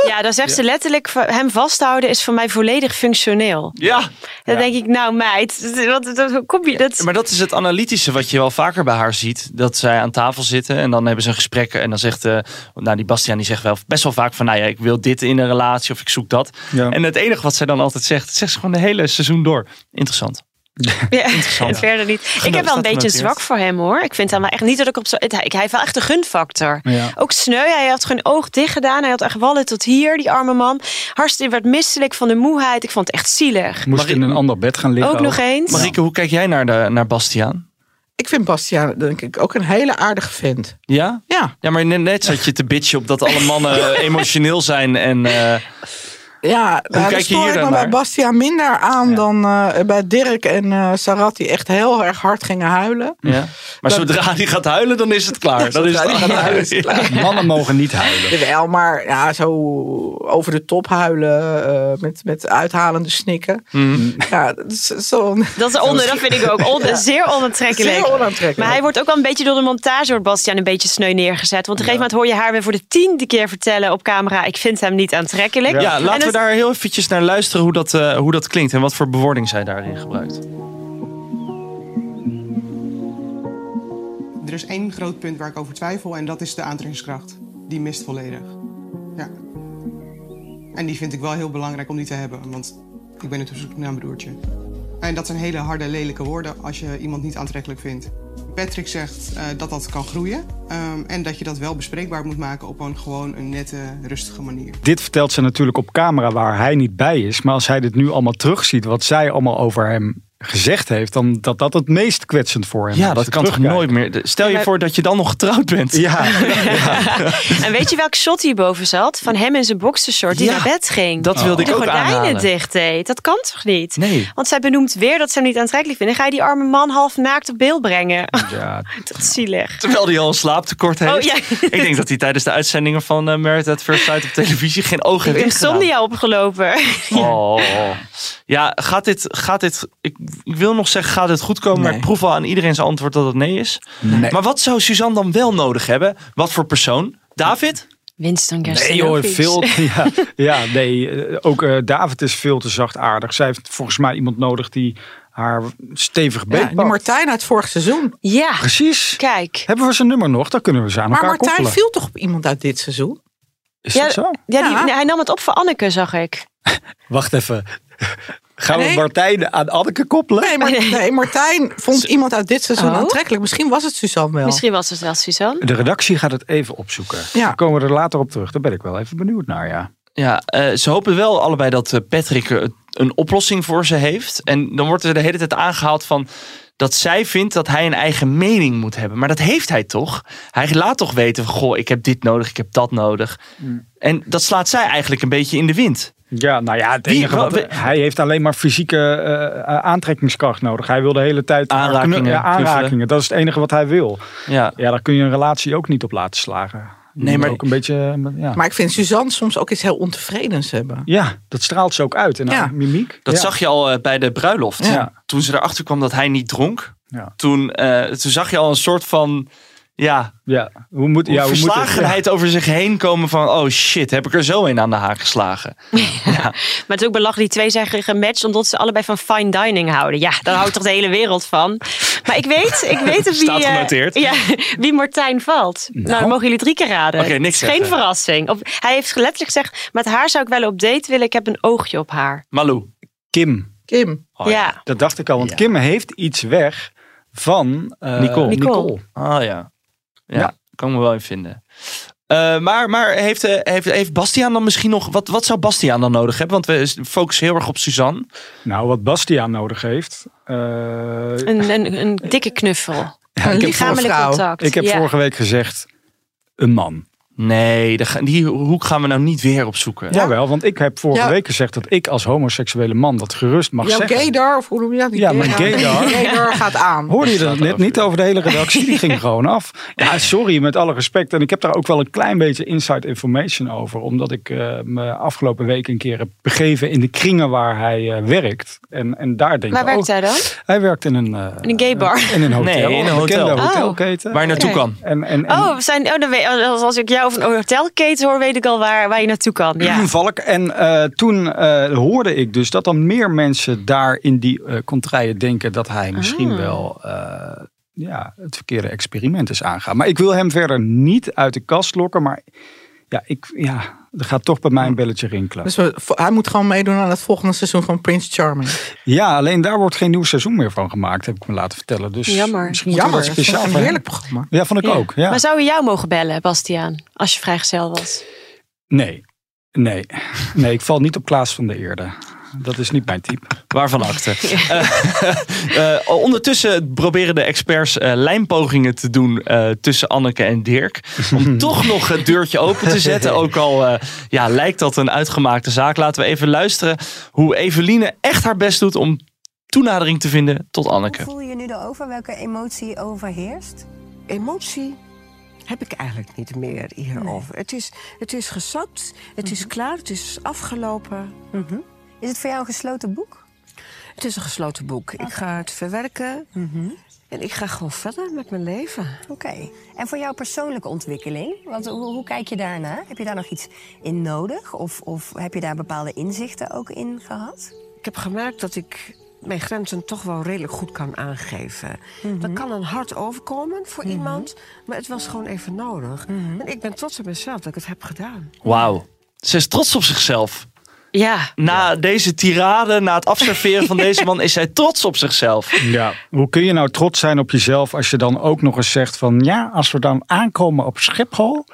[0.07, 0.21] Ja.
[0.21, 3.71] dan zegt ze letterlijk, hem vasthouden is voor mij volledig functioneel.
[3.73, 4.09] Ja,
[4.43, 6.99] Dan denk ik, nou meid, wat, kom je dat?
[7.03, 9.49] maar dat is het analytische wat je wel vaker bij haar ziet.
[9.53, 11.73] Dat zij aan tafel zitten en dan hebben ze een gesprek.
[11.73, 12.37] En dan zegt, eh,
[12.75, 15.21] nou die Bastiaan die zegt wel best wel vaak van, nou ja, ik wil dit
[15.21, 16.49] in een relatie of ik zoek dat.
[16.71, 16.89] Ja.
[16.89, 19.67] En het enige wat zij dan altijd zegt, zegt ze gewoon de hele seizoen door.
[19.91, 20.41] Interessant.
[21.09, 21.21] Ja,
[21.67, 22.21] en verder niet.
[22.43, 24.01] ik heb wel een beetje zwak voor hem hoor.
[24.01, 25.15] Ik vind hem wel echt niet dat ik op zo.
[25.19, 26.79] het- Hij heeft wel echt een gunfactor.
[26.83, 27.11] Ja.
[27.15, 27.67] Ook sneu.
[27.67, 29.01] Hij had gewoon oog dicht gedaan.
[29.01, 30.81] Hij had echt wallen tot hier, die arme man.
[31.13, 32.83] Hartstikke werd misselijk van de moeheid.
[32.83, 33.85] Ik vond het echt zielig.
[33.85, 35.13] Moest in een ander bed gaan liggen.
[35.13, 35.71] Ook nog eens.
[35.71, 37.67] Marieke, hoe kijk jij naar, de, naar Bastiaan?
[38.15, 40.77] Ik vind Bastiaan denk ik ook een hele aardige vent.
[40.81, 41.21] Ja?
[41.27, 44.95] Ja, Ja, maar net, net zat je te bitchen op dat alle mannen emotioneel zijn.
[44.95, 45.55] En eh,
[46.41, 47.89] ja nou, kijk je stoor ik me bij naar?
[47.89, 52.43] Bastiaan minder aan dan eh, bij Dirk en eh Sarat die echt heel erg hard
[52.43, 53.15] gingen huilen.
[53.19, 53.47] ja.
[53.81, 55.71] Maar zodra hij gaat huilen, dan is het klaar.
[55.71, 57.09] Dan is het gaat huilen, is het klaar.
[57.21, 58.39] Mannen mogen niet huilen.
[58.39, 59.47] Jawel, maar ja, zo
[60.17, 63.65] over de top huilen eh, met, met uithalende snikken.
[63.71, 64.09] Mhm.
[64.29, 67.95] Ja, dat is zo Dat, is onder, dat vind ik ook on- zeer onaantrekkelijk.
[67.95, 68.57] zeer onaantrekkelijk.
[68.57, 71.13] Maar hij wordt ook wel een beetje door de montage door Bastiaan een beetje sneu
[71.13, 71.67] neergezet.
[71.67, 74.03] Want op een gegeven moment hoor je haar weer voor de tiende keer vertellen op
[74.03, 74.43] camera.
[74.45, 75.81] Ik vind hem niet aantrekkelijk.
[75.81, 78.73] Ja, laten we daar heel eventjes naar luisteren hoe dat, eh, hoe dat klinkt.
[78.73, 80.39] En wat voor bewoording zij daarin gebruikt.
[84.45, 87.37] Er is één groot punt waar ik over twijfel en dat is de aantrekkingskracht.
[87.67, 88.41] Die mist volledig.
[89.17, 89.29] Ja.
[90.73, 92.75] En die vind ik wel heel belangrijk om die te hebben, want
[93.21, 94.29] ik ben natuurlijk naar een broertje.
[94.99, 98.09] En dat zijn hele harde, lelijke woorden als je iemand niet aantrekkelijk vindt.
[98.65, 102.37] Patrick zegt eh, dat dat kan groeien ehm, en dat je dat wel bespreekbaar moet
[102.37, 104.73] maken op een gewoon een nette, rustige manier.
[104.81, 107.41] Dit vertelt ze natuurlijk op camera waar hij niet bij is.
[107.41, 111.37] Maar als hij dit nu allemaal terugziet, wat zij allemaal over hem gezegd heeft, dan
[111.41, 113.03] dat dat het meest kwetsend voor hem is.
[113.03, 114.19] Ja, dat kan toch nooit meer.
[114.23, 115.95] Stel je maar- voor dat je dan nog getrouwd bent.
[115.95, 116.25] Ja,
[117.65, 119.19] En weet je welk shot hierboven zat?
[119.23, 121.23] Van hem in zijn boxershort die Ja, naar bed ging.
[121.23, 122.41] Dat wilde ik de ook gordijnen aanhalen.
[122.41, 123.07] dicht deed.
[123.07, 123.97] Dat kan toch niet?
[123.97, 124.29] Nee.
[124.35, 126.15] Want zij benoemt weer dat ze hem niet aantrekkelijk vinden.
[126.15, 128.27] Ga je die arme man half naakt op beeld brengen?
[128.51, 129.77] ja, Dat is zielig.
[129.77, 131.13] Terwijl hij al een slaaptekort heeft.
[131.15, 131.35] Oh, ja.
[131.69, 134.83] Ik denk dat hij tijdens de uitzendingen van uh, Merit at First Sight op televisie
[134.83, 135.69] geen ogen heeft gedaan.
[135.73, 136.73] Insomnia opgelopen.
[137.09, 137.61] Oh.
[138.49, 141.81] Ja, gaat dit, gaat dit ik, ik wil nog zeggen, gaat het goed komen?
[141.81, 141.99] Maar Nee.
[141.99, 143.81] ik proef al aan iedereen zijn antwoord dat het nee is.
[143.99, 144.31] Nee.
[144.31, 146.15] Maar wat zou Suzanne dan wel nodig hebben?
[146.33, 147.15] Wat voor persoon?
[147.33, 147.87] David?
[148.15, 149.33] Winston Nee joh, Gerstenovic.
[149.33, 149.63] veel.
[149.95, 151.09] Ja, ja nee.
[151.25, 153.33] eh, Ook eh, David is veel te zachtaardig.
[153.33, 154.95] Zij heeft volgens mij iemand nodig die
[155.29, 155.63] haar
[155.93, 156.87] stevig Ja, die beetpakt.
[156.87, 158.13] Martijn uit vorig seizoen.
[158.19, 159.13] Ja, Precies.
[159.17, 159.63] kijk.
[159.65, 160.49] Hebben we zijn nummer nog?
[160.49, 161.73] Dan kunnen we ze aan Maar elkaar Martijn koppelen.
[161.73, 163.21] viel toch op iemand uit dit seizoen?
[163.81, 164.21] Is Ja, dat zo?
[164.45, 164.83] Ja, die, Ja.
[164.83, 166.45] nee, hij nam het op voor Anneke, zag ik.
[167.07, 167.65] Wacht even.
[168.61, 168.91] Gaan we.
[168.95, 170.43] Martijn aan Anneke koppelen?
[170.43, 172.97] Nee, maar, nee, Martijn vond iemand uit dit seizoen Oh.
[172.97, 173.41] aantrekkelijk.
[173.41, 174.45] Misschien was het Suzanne wel.
[174.45, 175.65] Misschien was het wel Suzanne.
[175.65, 177.19] De redactie gaat het even opzoeken.
[177.33, 177.45] Ja.
[177.45, 178.51] Dan komen we er later op terug.
[178.51, 179.91] Daar ben ik wel even benieuwd naar, ja.
[180.13, 184.43] Ja, eh, ze hopen wel allebei dat eh, Patrick eh, een oplossing voor ze heeft.
[184.43, 186.27] En dan wordt er de hele tijd aangehaald van
[186.79, 189.17] dat zij vindt dat hij een eigen mening moet hebben.
[189.17, 190.23] Maar dat heeft hij toch?
[190.51, 193.39] Hij laat toch weten van, goh, ik heb dit nodig, ik heb dat nodig.
[193.97, 196.13] En dat slaat zij eigenlijk een beetje in de wind.
[196.27, 200.87] Ja, nou ja, het enige wat, hij heeft alleen maar fysieke eh, eh, aantrekkingskracht nodig.
[200.87, 203.07] Hij wil de hele tijd Aanrakingen, Ja, aanrakingen.
[203.07, 204.19] Dat is het enige wat hij wil.
[204.47, 206.89] Ja, Ja, daar kun je een relatie ook niet op laten slagen.
[207.23, 207.93] Nee, maar- ook een beetje.
[207.95, 208.53] eh, Ja.
[208.55, 211.01] Maar ik vind Suzanne soms ook iets heel ontevredens hebben.
[211.05, 212.71] ja, dat straalt ze ook uit in haar Ja.
[212.73, 213.19] mimiek.
[213.23, 213.39] dat ja.
[213.39, 214.85] zag je al eh, bij de bruiloft.
[214.85, 215.11] Ja.
[215.25, 216.93] Toen ze erachter kwam dat hij niet dronk.
[217.07, 217.33] Ja.
[217.35, 219.47] Toen, eh, toen zag je al een soort van...
[219.99, 223.49] Ja, Ja, hoe moet, ja, hoe moet het- verslagenheid over zich heen komen van...
[223.49, 225.75] Oh shit, heb ik er zo een aan de haak geslagen.
[226.87, 229.91] Maar het is ook belachelijk, die twee zijn gematcht omdat ze allebei van fine dining
[229.91, 230.19] houden.
[230.19, 231.81] Ja, daar houdt toch de hele wereld van.
[232.27, 234.15] Maar ik weet, ik weet wie, Staat eh, genoteerd.
[234.19, 234.33] ja,
[234.77, 235.87] wie Martijn valt.
[235.91, 237.19] Nou, dan mogen jullie drie keer raden.
[237.21, 237.97] Oké, niks Het is geen zeggen.
[237.97, 238.49] verrassing.
[238.49, 241.25] Op, hij heeft letterlijk gezegd, met haar zou ik wel op date willen.
[241.25, 242.45] Ik heb een oogje op haar.
[242.49, 242.85] Malou.
[243.29, 243.77] Kim.
[243.85, 244.27] Kim.
[244.33, 244.81] Oh, ja.
[244.83, 245.55] Dat dacht ik al, want Ja.
[245.55, 246.91] Kim heeft iets weg
[247.31, 248.47] van eh, Nicole.
[248.47, 248.97] Nicole.
[249.13, 249.71] Ah ja.
[250.29, 250.39] Ja.
[250.39, 250.53] Ja.
[250.75, 251.63] kan ik me wel in vinden.
[252.27, 255.09] Eh, maar maar heeft, eh, heeft, heeft Bastiaan dan misschien nog...
[255.11, 256.61] Wat, wat zou Bastiaan dan nodig hebben?
[256.61, 256.65] Want
[256.95, 258.25] we focussen heel erg op Suzanne.
[258.63, 260.25] Nou, wat Bastiaan nodig heeft.
[260.43, 263.17] eh, Een, een, een dikke knuffel.
[263.33, 264.63] Een lichamelijk contact.
[264.63, 264.97] ik heb ja.
[264.97, 265.85] vorige week gezegd,
[266.55, 267.05] een man.
[267.41, 270.07] Nee, die hoek gaan we nou niet weer opzoeken.
[270.11, 271.29] Jawel, want ik heb vorige Ja.
[271.29, 274.17] week gezegd dat ik als homoseksuele man dat gerust mag Jouw zeggen.
[274.17, 275.11] gaydar, of hoe noem je dat?
[275.11, 276.03] Die Ja, mijn gaydar.
[276.09, 276.53] gaydar.
[276.53, 277.09] Gaat aan.
[277.09, 278.85] Hoorde je dat net niet over de hele redactie?
[278.85, 279.71] Die ging gewoon af.
[279.95, 281.33] Ja, sorry, met alle respect.
[281.33, 283.99] En ik heb daar ook wel een klein beetje inside information over.
[283.99, 288.11] Omdat ik eh, me afgelopen week een keer heb begeven in de kringen waar hij
[288.11, 288.79] eh, werkt.
[288.89, 290.35] En, en daar denk Waar ik, werkt oh, hij dan?
[290.65, 291.33] hij werkt in een...
[291.35, 292.21] eh, In een gaybar?
[292.33, 292.73] In een hotel.
[292.89, 293.59] Nee, in een hotel.
[293.59, 294.33] hotelketen.
[294.33, 294.95] Waar je naartoe kan.
[295.01, 297.55] En, en, en, Oh, we zijn, oh dan weet, als als ik jou over een
[297.55, 299.75] hotelketen hoor, weet ik al waar, waar je naartoe kan.
[299.77, 300.05] Ja.
[300.05, 300.37] Valk.
[300.39, 304.77] En eh, toen eh, hoorde ik dus dat dan meer mensen daar in die eh
[304.85, 306.57] contraien denken dat hij misschien Ah.
[306.57, 307.01] wel
[307.93, 309.97] ja, het verkeerde experiment is aangaan.
[309.97, 312.21] Maar ik wil hem verder niet uit de kast lokken.
[312.21, 312.41] Maar
[313.09, 315.63] Ja, ik, ja, er gaat toch bij mij een belletje rinkelen.
[315.63, 318.69] Dus we, hij moet gewoon meedoen aan het volgende seizoen van Prince Charming.
[319.03, 322.11] Ja, alleen daar wordt geen nieuw seizoen meer van gemaakt, heb ik me laten vertellen.
[322.11, 322.67] Dus Jammer.
[322.67, 324.45] misschien Jammer, dat speciaal een heerlijk programma.
[324.49, 324.93] Ja, vond ik Ja.
[324.93, 325.13] ook.
[325.15, 325.29] Ja.
[325.29, 328.23] Maar zou je jou mogen bellen, Bastiaan, als je vrijgezel was?
[328.87, 329.21] Nee,
[329.71, 330.05] nee,
[330.53, 332.09] nee, ik val niet op Klaas van der Eerde.
[332.57, 333.47] Dat is niet mijn type.
[333.67, 334.37] Waarvan achter.
[335.69, 341.03] Eh, eh, ondertussen proberen de experts eh, lijmpogingen te doen eh, tussen Anneke en Dirk.
[341.35, 343.33] Om toch nog het deurtje open te zetten.
[343.35, 345.97] Ook al eh, ja, lijkt dat een uitgemaakte zaak.
[345.97, 346.97] Laten we even luisteren
[347.31, 349.19] hoe Eveline echt haar best doet om
[349.65, 351.23] toenadering te vinden tot Anneke.
[351.23, 352.07] Hoe voel je je nu erover?
[352.07, 353.85] Welke emotie overheerst?
[354.27, 354.95] Emotie
[355.65, 357.55] heb ik eigenlijk niet meer hierover.
[357.55, 361.33] Het, is, het is gesapt, het is klaar, het is afgelopen.
[361.51, 361.75] Mhm.
[362.19, 363.47] Is het voor jou een gesloten boek?
[364.15, 365.11] Het is een gesloten boek.
[365.11, 366.47] Ik ga het verwerken
[367.27, 369.07] en ik ga gewoon verder met mijn leven.
[369.27, 369.69] Oké.
[369.95, 373.03] En voor jouw persoonlijke ontwikkeling, wat, hoe, hoe kijk je daarna?
[373.07, 373.67] Heb je daar nog iets
[374.01, 374.73] in nodig?
[374.73, 377.73] Of, of heb je daar bepaalde inzichten ook in gehad?
[377.97, 381.99] Ik heb gemerkt dat ik mijn grenzen toch wel redelijk goed kan aangeven.
[382.39, 384.55] Dat kan een hard overkomen voor iemand,
[384.85, 386.25] maar het was gewoon even nodig.
[386.27, 388.49] En ik ben trots op mezelf dat ik het heb gedaan.
[388.63, 389.05] Wauw.
[389.39, 390.67] Ze is trots op zichzelf.
[391.11, 391.37] Ja.
[391.55, 395.81] Na deze tirade, na het afserveren van deze man, is zij trots op zichzelf.
[395.81, 398.91] Ja, hoe kun je nou trots zijn op jezelf als je dan ook nog eens
[398.91, 401.65] zegt van ja, als we dan aankomen op Schiphol,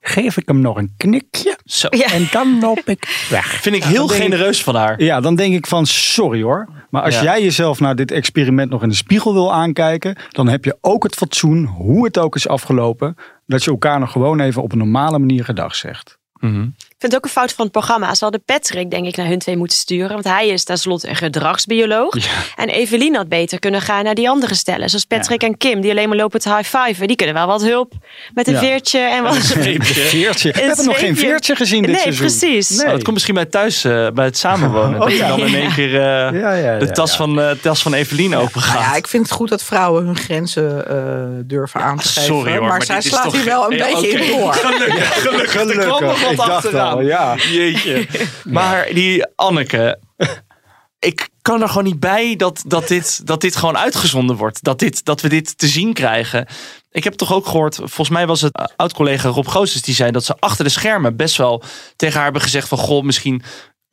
[0.00, 1.88] geef ik hem nog een knikje Zo.
[1.88, 3.46] en dan loop ik weg.
[3.46, 5.02] Vind ik heel ik- genereus van haar.
[5.02, 6.68] Ja, dan denk ik van sorry hoor.
[6.90, 7.22] Maar als Ja.
[7.22, 11.02] jij jezelf naar dit experiment nog in de spiegel wil aankijken, dan heb je ook
[11.02, 14.78] het fatsoen, hoe het ook is afgelopen, dat je elkaar nog gewoon even op een
[14.78, 16.18] normale manier gedag zegt.
[16.40, 18.14] Ik vind het ook een fout van het programma.
[18.14, 20.12] Ze hadden Patrick, denk ik, naar hun twee moeten sturen.
[20.12, 22.14] Want hij is tenslotte een gedragsbioloog.
[22.56, 24.88] En Evelien had beter kunnen gaan naar die andere stellen.
[24.88, 27.06] Zoals Patrick en Kim, die alleen maar lopen te high-fiven.
[27.06, 27.92] Die kunnen wel wat hulp
[28.34, 28.58] met een Ja.
[28.58, 29.36] veertje en wat...
[29.36, 30.52] Veertje.
[30.52, 32.26] We Een hebben nog geen veertje gezien dit Nee, seizoen.
[32.26, 32.68] precies.
[32.70, 32.86] Nee.
[32.86, 34.90] Oh, dat komt misschien bij thuis, eh, bij het samenwonen.
[35.02, 35.28] Oh, dat je ja.
[35.28, 37.16] dan in één keer eh, Ja, ja, de tas, ja.
[37.16, 38.74] Van, eh, tas van Evelien open gaat.
[38.78, 40.96] Nou ja, ik vind het goed dat vrouwen hun grenzen eh,
[41.44, 42.22] durven aan te geven.
[42.22, 44.52] Sorry hoor, maar, maar zij slaat hier wel een beetje in door.
[44.54, 45.54] Gelukkig, gelukkig.
[45.54, 47.36] Er kwam nog wat al, ja.
[47.36, 48.06] Jeetje.
[48.44, 49.98] Maar die Anneke,
[50.98, 54.62] ik kan er gewoon niet bij dat, dat, dit, dat dit gewoon uitgezonden wordt.
[54.64, 56.46] Dat, dit, dat we dit te zien krijgen.
[56.90, 60.10] Ik heb toch ook gehoord, volgens mij was het uh, oud-collega Rob Goossens die zei
[60.10, 61.62] dat ze achter de schermen best wel
[61.96, 63.42] tegen haar hebben gezegd van goh, misschien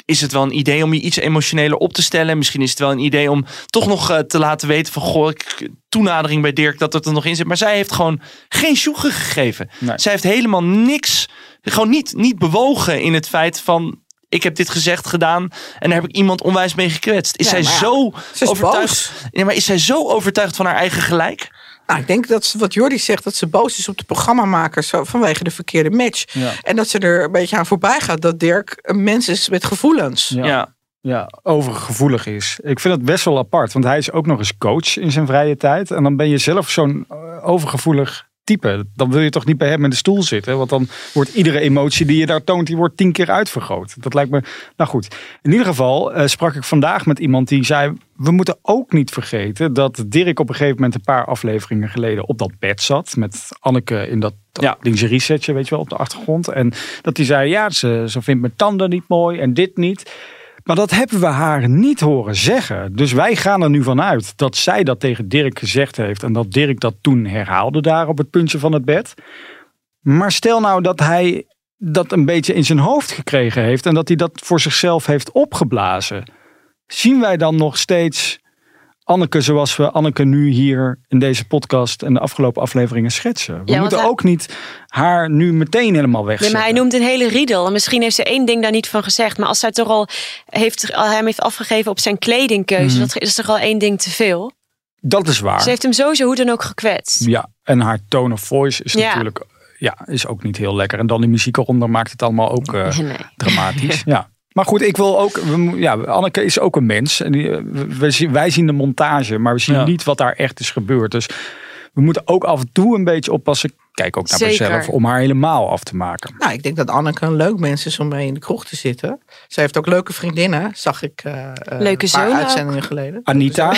[0.09, 2.37] is het wel een idee om je iets emotioneler op te stellen.
[2.37, 5.29] Misschien is het wel een idee om toch nog eh, te laten weten van goh,
[5.29, 7.47] ik, toenadering bij Dirk dat het er nog in zit.
[7.47, 9.69] Maar zij heeft gewoon geen sjoegen gegeven.
[9.79, 9.97] Nee.
[9.97, 11.27] Zij heeft helemaal niks,
[11.61, 16.01] gewoon niet, niet bewogen in het feit van ik heb dit gezegd, gedaan en daar
[16.01, 17.37] heb ik iemand onwijs mee gekwetst.
[17.37, 19.11] Is Ja, zij ja, zo ze is overtuigd?
[19.31, 21.49] Ja, maar is zij zo overtuigd van haar eigen gelijk?
[21.87, 24.89] Nou, ik denk dat ze, wat Jordi zegt, dat ze boos is op de programmamakers
[25.01, 26.33] vanwege de verkeerde match.
[26.33, 26.51] Ja.
[26.61, 29.65] En dat ze er een beetje aan voorbij gaat dat Dirk een mens is met
[29.65, 30.29] gevoelens.
[30.29, 30.45] Ja.
[30.45, 30.75] Ja.
[31.01, 32.59] ja, overgevoelig is.
[32.63, 35.25] Ik vind het best wel apart, want hij is ook nog eens coach in zijn
[35.27, 35.91] vrije tijd.
[35.91, 37.17] En dan ben je zelf zo'n eh,
[37.47, 38.85] overgevoelig type.
[38.95, 41.59] Dan wil je toch niet bij hem in de stoel zitten, want dan wordt iedere
[41.59, 44.01] emotie die je daar toont, die wordt tien keer uitvergroot.
[44.03, 44.41] Dat lijkt me,
[44.77, 45.15] nou goed.
[45.41, 49.11] In ieder geval eh, sprak ik vandaag met iemand die zei, we moeten ook niet
[49.11, 53.15] vergeten dat Dirk op een gegeven moment een paar afleveringen geleden op dat bed zat
[53.15, 54.77] met Anneke in dat Ja.
[54.81, 56.47] lingerie setje, weet je wel, op de achtergrond.
[56.47, 60.11] En dat hij zei, ja, ze, ze vindt mijn tanden niet mooi en dit niet.
[60.69, 62.95] Maar dat hebben we haar niet horen zeggen.
[62.95, 66.23] Dus wij gaan er nu vanuit dat zij dat tegen Dirk gezegd heeft.
[66.23, 69.13] En dat Dirk dat toen herhaalde daar op het puntje van het bed.
[69.99, 73.85] Maar stel nou dat hij dat een beetje in zijn hoofd gekregen heeft.
[73.85, 76.31] En dat hij dat voor zichzelf heeft opgeblazen.
[76.85, 78.39] Zien wij dan nog steeds
[79.09, 83.65] Anneke zoals we Anneke nu hier in deze podcast en de afgelopen afleveringen schetsen?
[83.65, 84.55] We Ja, moeten hij- ook niet
[84.87, 86.57] haar nu meteen helemaal Nee, wegzetten.
[86.57, 87.65] maar hij noemt een hele riedel.
[87.65, 89.37] En misschien heeft ze één ding daar niet van gezegd.
[89.37, 90.07] Maar als zij toch al
[90.45, 93.07] heeft, al hem heeft afgegeven op zijn kledingkeuze, Mhm.
[93.07, 94.51] dat is toch al één ding te veel.
[95.01, 95.61] Dat is waar.
[95.61, 97.25] Ze heeft hem sowieso hoe dan ook gekwetst.
[97.25, 99.07] Ja, en haar tone of voice is Ja.
[99.07, 99.45] natuurlijk
[99.77, 100.99] ja, is ook niet heel lekker.
[100.99, 103.17] En dan die muziek eronder maakt het allemaal ook eh, Nee.
[103.37, 104.01] dramatisch.
[104.15, 104.29] ja.
[104.59, 105.39] Maar goed, ik wil ook.
[105.75, 107.21] Ja, Anneke is ook een mens.
[107.21, 109.85] En die, eh, we, we zien, wij zien de montage, maar we zien Ja.
[109.85, 111.11] niet wat daar echt is gebeurd.
[111.11, 111.25] Dus
[111.93, 113.71] we moeten ook af en toe een beetje oppassen.
[113.91, 114.67] Kijk ook naar Zeker.
[114.71, 116.35] mezelf om haar helemaal af te maken.
[116.37, 118.75] Nou, ik denk dat Anneke een leuk mens is om mee in de kroeg te
[118.75, 119.19] zitten.
[119.47, 122.33] Zij heeft ook leuke vriendinnen, zag ik eh, eh, Leuke een paar zoon ook.
[122.43, 123.19] uitzendingen geleden.
[123.23, 123.67] Anita.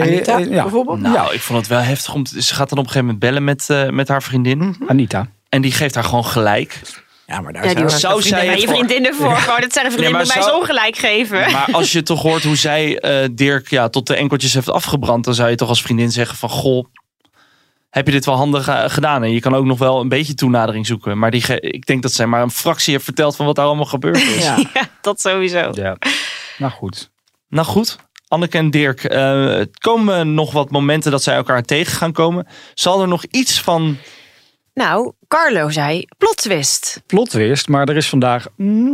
[0.00, 0.62] Anita, ja.
[0.62, 1.00] bijvoorbeeld.
[1.00, 2.14] Nou, ik vond het wel heftig.
[2.14, 4.76] Om te- ze gaat dan op een gegeven moment bellen met, met haar vriendin.
[4.86, 5.26] Anita.
[5.48, 6.80] En die geeft haar gewoon gelijk.
[7.32, 9.36] Ja, maar daar Ja, zou zou zij zij het je voor- vriendinnen voor.
[9.36, 11.38] Gewoon, dat zijn de vriendinnen maar mij zo ongelijk geven.
[11.52, 15.24] Maar als je toch hoort hoe zij eh, Dirk ja, tot de enkeltjes heeft afgebrand,
[15.24, 16.84] dan zou je toch als vriendin zeggen van goh,
[17.90, 19.22] heb je dit wel handig eh, gedaan.
[19.22, 21.18] En je kan ook nog wel een beetje toenadering zoeken.
[21.18, 23.66] Maar die ge- ik denk dat zij maar een fractie heeft verteld van wat daar
[23.66, 24.44] allemaal gebeurd is.
[24.44, 24.56] Ja.
[24.74, 25.70] Ja, dat sowieso.
[25.72, 25.96] Ja.
[26.58, 27.10] Nou goed.
[27.48, 27.96] Nou goed,
[28.28, 32.46] Anneke en Dirk, eh, komen nog wat momenten dat zij elkaar tegen gaan komen.
[32.74, 33.96] Zal er nog iets van...
[34.74, 37.02] Nou, Carlo zei plot twist.
[37.06, 38.46] Plotwist, maar er is vandaag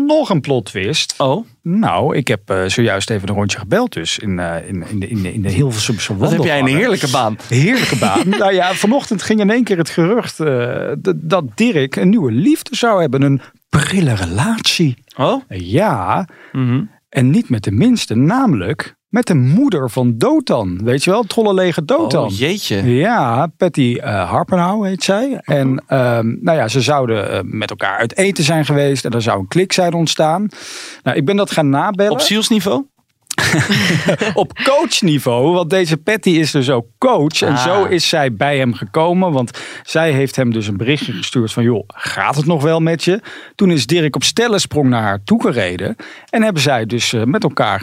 [0.06, 1.14] nog een plotwist.
[1.18, 5.00] Oh, Nou, ik heb eh, zojuist even een rondje gebeld dus in, eh, in, in,
[5.00, 7.36] de, in, de, in de Hilversumse wat heb jij een heerlijke baan.
[7.48, 8.28] Heerlijke baan.
[8.38, 12.76] nou ja, vanochtend ging in één keer het gerucht eh, dat Dirk een nieuwe liefde
[12.76, 13.22] zou hebben.
[13.22, 14.96] Een prille relatie.
[15.16, 15.42] Oh?
[15.48, 16.82] Ja, Mhm.
[17.08, 20.80] en niet met de minste, namelijk met de moeder van Dotan.
[20.84, 22.24] Weet je wel, trollelege Dotan.
[22.24, 22.94] Oh, jeetje.
[22.94, 25.40] Ja, Patty eh Harpenhouw heet zij.
[25.42, 29.04] En ehm, nou ja, ze zouden eh, met elkaar uit eten zijn geweest.
[29.04, 30.48] En er zou een klik zijn ontstaan.
[31.02, 32.12] Nou, ik ben dat gaan nabellen.
[32.12, 32.84] Op zielsniveau?
[34.34, 35.52] op coachniveau.
[35.52, 37.42] Want deze Patty is dus ook coach.
[37.42, 37.62] En Ah.
[37.62, 39.32] zo is zij bij hem gekomen.
[39.32, 41.62] Want zij heeft hem dus een berichtje gestuurd van...
[41.62, 43.20] joh, gaat het nog wel met je?
[43.54, 45.96] Toen is Dirk op stellensprong naar haar toe gereden.
[46.30, 47.82] En hebben zij dus eh, met elkaar...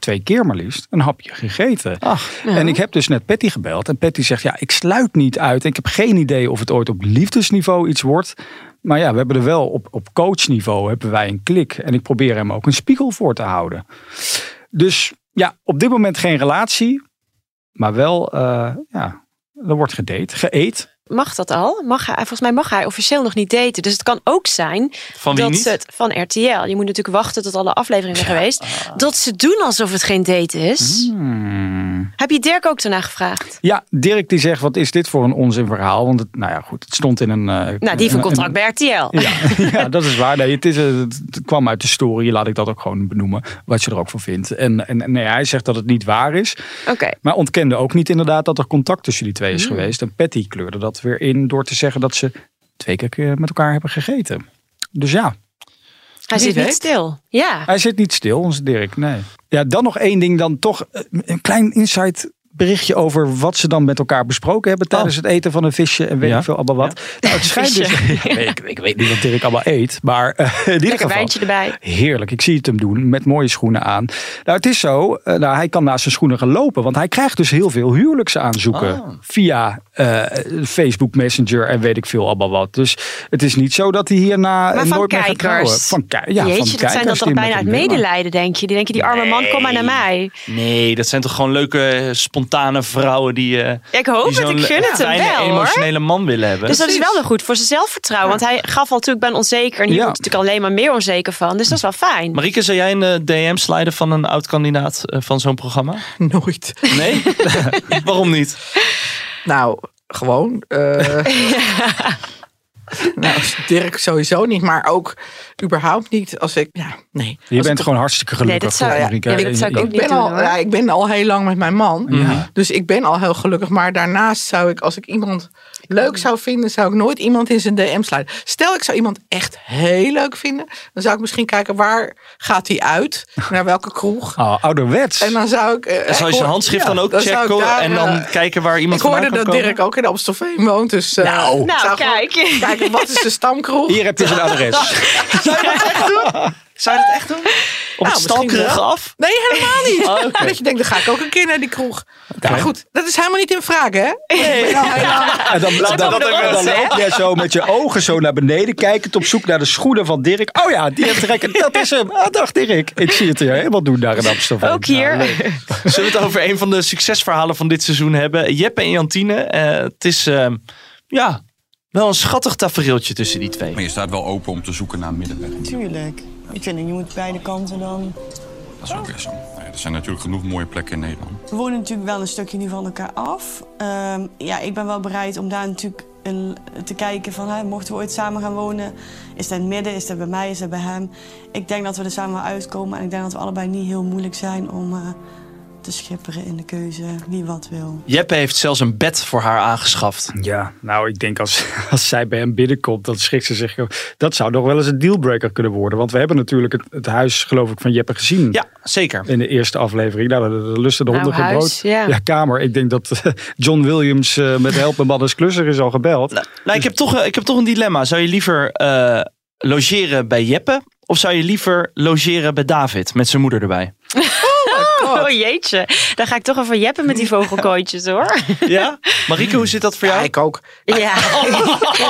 [0.00, 1.98] Twee keer maar liefst een hapje gegeten.
[2.46, 3.88] En ik heb dus net Patty gebeld.
[3.88, 5.64] En Patty zegt: Ja, ik sluit niet uit.
[5.64, 8.34] Ik heb geen idee of het ooit op liefdesniveau iets wordt.
[8.80, 11.72] Maar ja, we hebben er wel op, op coachniveau hebben wij een klik.
[11.72, 13.86] En ik probeer hem ook een spiegel voor te houden.
[14.70, 17.02] Dus ja, op dit moment geen relatie.
[17.72, 20.89] Maar wel, eh, ja, er wordt gedate, geëet.
[21.10, 21.82] Mag dat al?
[21.86, 23.82] Mag hij, volgens mij mag hij officieel nog niet daten.
[23.82, 25.62] Dus het kan ook zijn Van wie dat niet?
[25.62, 26.38] ze het van RTL.
[26.40, 28.64] Je moet natuurlijk wachten tot alle afleveringen zijn geweest.
[28.96, 31.08] Dat ze doen alsof het geen date is.
[31.10, 32.12] Hmm.
[32.16, 33.58] Heb je Dirk ook daarna gevraagd?
[33.60, 36.06] Ja, Dirk die zegt, wat is dit voor een onzin verhaal?
[36.06, 37.48] Want het, nou ja, goed, het stond in een...
[37.48, 39.18] eh, Nou, die heeft een een- contract bij RTL.
[39.18, 39.30] Ja,
[39.80, 40.36] ja, dat is waar.
[40.36, 40.84] Nee, het, is, eh,
[41.30, 43.42] het kwam uit de story, laat ik dat ook gewoon benoemen.
[43.64, 44.50] Wat je er ook van vindt.
[44.50, 46.56] En, en, en nee, hij zegt dat het niet waar is.
[46.88, 47.10] Oké.
[47.20, 49.76] Maar ontkende ook niet inderdaad dat er contact tussen die twee is Hmm.
[49.76, 50.02] geweest.
[50.02, 52.32] En Patty kleurde dat weer in door te zeggen dat ze
[52.76, 54.46] twee keer met elkaar hebben gegeten.
[54.90, 55.34] Dus ja,
[56.26, 56.64] Hij zit weet.
[56.64, 57.18] niet stil.
[57.28, 57.62] Ja.
[57.66, 58.96] hij zit niet stil, onze Dirk.
[58.96, 59.20] Nee.
[59.48, 60.84] Ja, dan nog één ding dan toch.
[60.90, 65.24] eh, Een klein insight berichtje over wat ze dan met elkaar besproken hebben tijdens het
[65.24, 66.38] eten van een visje en weet Ja.
[66.38, 67.00] ik veel allemaal wat.
[67.20, 67.90] Nou, het schijnt dus,
[68.48, 71.08] ik, ik weet niet wat Dirk allemaal eet, maar eh, in ieder Lekker geval.
[71.16, 71.72] wijntje erbij.
[71.80, 74.04] Heerlijk, ik zie het hem doen met mooie schoenen aan.
[74.44, 77.08] Nou, het is zo, eh, nou, hij kan naast zijn schoenen gaan lopen, want hij
[77.08, 79.08] krijgt dus heel veel huwelijksaanzoeken Oh.
[79.20, 80.22] via eh,
[80.64, 82.74] Facebook Messenger en weet ik veel allemaal wat.
[82.74, 82.96] Dus
[83.30, 85.64] het is niet zo dat hij hierna Maar nooit meer gaat trouwen.
[85.64, 85.86] kijkers.
[85.88, 88.66] Van, ja, Jeetje, van dat kijkers zijn dan toch bijna uit medelijden, denk je.
[88.66, 90.30] Die denken, die arme man, kom maar naar mij.
[90.46, 92.12] Nee, dat zijn toch gewoon leuke, eh,
[92.50, 95.36] spontane vrouwen die, eh Ik hoop die het, zo'n ik gun het hem fijne, wel,
[95.36, 95.50] hoor.
[95.50, 96.68] emotionele man willen hebben.
[96.68, 98.28] Dus dat is wel goed voor zijn zelfvertrouwen.
[98.28, 99.80] Want hij gaf al natuurlijk, ben onzeker.
[99.80, 100.02] En hier Ja.
[100.04, 101.56] wordt natuurlijk alleen maar meer onzeker van.
[101.56, 102.32] Dus dat is wel fijn.
[102.32, 105.94] Marieke, zou jij een eh, DM sliden van een oud-kandidaat eh, van zo'n programma?
[106.18, 106.72] Nooit.
[106.96, 107.22] Nee?
[108.04, 108.56] Waarom niet?
[109.44, 110.62] Nou, gewoon.
[110.68, 111.24] eh,
[113.14, 113.34] nou,
[113.66, 115.14] Dirk sowieso niet, maar ook
[115.62, 116.68] überhaupt niet als ik.
[116.72, 117.38] Ja, nee.
[117.48, 118.62] Je Als bent ik- gewoon hartstikke gelukkig.
[118.62, 119.30] dat zou- toch, ja, Marika?
[119.30, 121.44] ja, dat zou ik ook niet ben, doen, al, ja, ik ben al heel lang
[121.46, 122.06] met mijn man.
[122.10, 122.48] Ja.
[122.52, 123.68] Dus ik ben al heel gelukkig.
[123.68, 125.50] Maar daarnaast zou ik, als ik iemand
[125.92, 128.34] leuk zou vinden, zou ik nooit iemand in zijn DM sluiten.
[128.44, 130.66] Stel, ik zou iemand echt heel leuk vinden.
[130.92, 133.24] Dan zou ik misschien kijken waar gaat hij uit?
[133.50, 134.38] Naar welke kroeg?
[134.38, 135.20] Oh, ouderwets.
[135.22, 135.86] En dan zou ik.
[135.86, 138.62] eh, En zou je zijn handschrift ja, dan ook checken daar, en dan eh, kijken
[138.62, 139.62] waar iemand ik hoorde dat komen?
[139.62, 140.90] Dirk ook in Amstelveen woont.
[140.90, 141.64] Dus eh, Nou.
[141.64, 142.56] Nou, kijk.
[142.60, 143.88] kijken wat is de stamkroeg?
[143.88, 144.76] Hier heb je zijn adres.
[145.44, 146.52] Zou je dat echt doen?
[146.80, 147.38] Zou je dat echt doen?
[147.38, 149.14] Op Nou, het stalkerige af?
[149.16, 149.98] Nee, helemaal niet.
[150.40, 150.46] Oh.
[150.46, 152.04] Dat je denkt, dan ga ik ook een keer naar die kroeg.
[152.50, 154.10] Maar goed, dat is helemaal niet in vraag, hè?
[154.26, 154.64] Nee.
[154.66, 157.66] Ik ben al heel lang- En dan, dan, dan, dan loop jij zo met je
[157.68, 160.58] ogen zo naar beneden kijkend op zoek naar de schoenen van Dirk.
[160.64, 161.52] Oh ja, die heeft trekken.
[161.52, 162.10] Dat is hem.
[162.10, 162.90] Ah, dag Dirk.
[162.94, 164.70] Ik zie het hier helemaal doen daar in Amsterdam.
[164.70, 165.16] Ook hier.
[165.16, 165.28] Nou.
[165.84, 168.54] Zullen we het over een van de succesverhalen van dit seizoen hebben?
[168.54, 169.34] Jeppe en Jantine.
[169.42, 170.46] eh, het is eh,
[171.06, 171.40] ja,
[171.90, 173.72] wel een schattig tafereeltje tussen die twee.
[173.72, 175.50] Maar je staat wel open om te zoeken naar een middenweg.
[175.64, 176.20] Tuurlijk.
[176.52, 178.12] Ik vind, je moet beide kanten dan...
[178.80, 179.30] Dat is ook weer zo.
[179.72, 181.50] Er zijn natuurlijk genoeg mooie plekken in Nederland.
[181.50, 183.64] We wonen natuurlijk wel een stukje nu van elkaar af.
[183.76, 187.48] Ehm, ja, ik ben wel bereid om daar natuurlijk een, te kijken van...
[187.48, 188.92] Hè, mochten we ooit samen gaan wonen,
[189.34, 191.10] is dat in het midden, is dat bij mij, is dat bij hem?
[191.52, 192.98] Ik denk dat we er samen wel uitkomen.
[192.98, 195.00] En ik denk dat we allebei niet heel moeilijk zijn om eh,
[195.80, 198.02] te schipperen in de keuze wie wat wil.
[198.04, 200.30] Jeppe heeft zelfs een bed voor haar aangeschaft.
[200.40, 203.74] Ja, nou, ik denk als, als zij bij hem binnenkomt, dan schrikt ze zich.
[204.16, 205.98] Dat zou nog wel eens een dealbreaker kunnen worden.
[205.98, 208.48] Want we hebben natuurlijk het, het huis, geloof ik, van Jeppe gezien.
[208.52, 209.22] Ja, zeker.
[209.26, 210.28] In de eerste aflevering.
[210.30, 211.92] Nou, de, de lusten de Nou, honden huis, brood.
[212.08, 212.18] ja.
[212.18, 212.60] kamer.
[212.60, 213.22] Ik denk dat
[213.56, 216.32] John Williams eh, met Help mijn man is klusser is al gebeld.
[216.32, 218.04] Nou, nou, ik, heb toch, eh, ik heb toch een dilemma.
[218.04, 219.20] Zou je liever eh,
[219.58, 223.94] logeren bij Jeppe of zou je liever logeren bij David met zijn moeder erbij?
[225.18, 228.36] Oh jeetje, dan ga ik toch even jeppen met die vogelkooitjes hoor.
[228.66, 228.98] Ja?
[229.28, 230.24] Marieke, hoe zit dat voor jou?
[230.24, 230.60] ik ook.
[230.84, 231.14] Ja, ja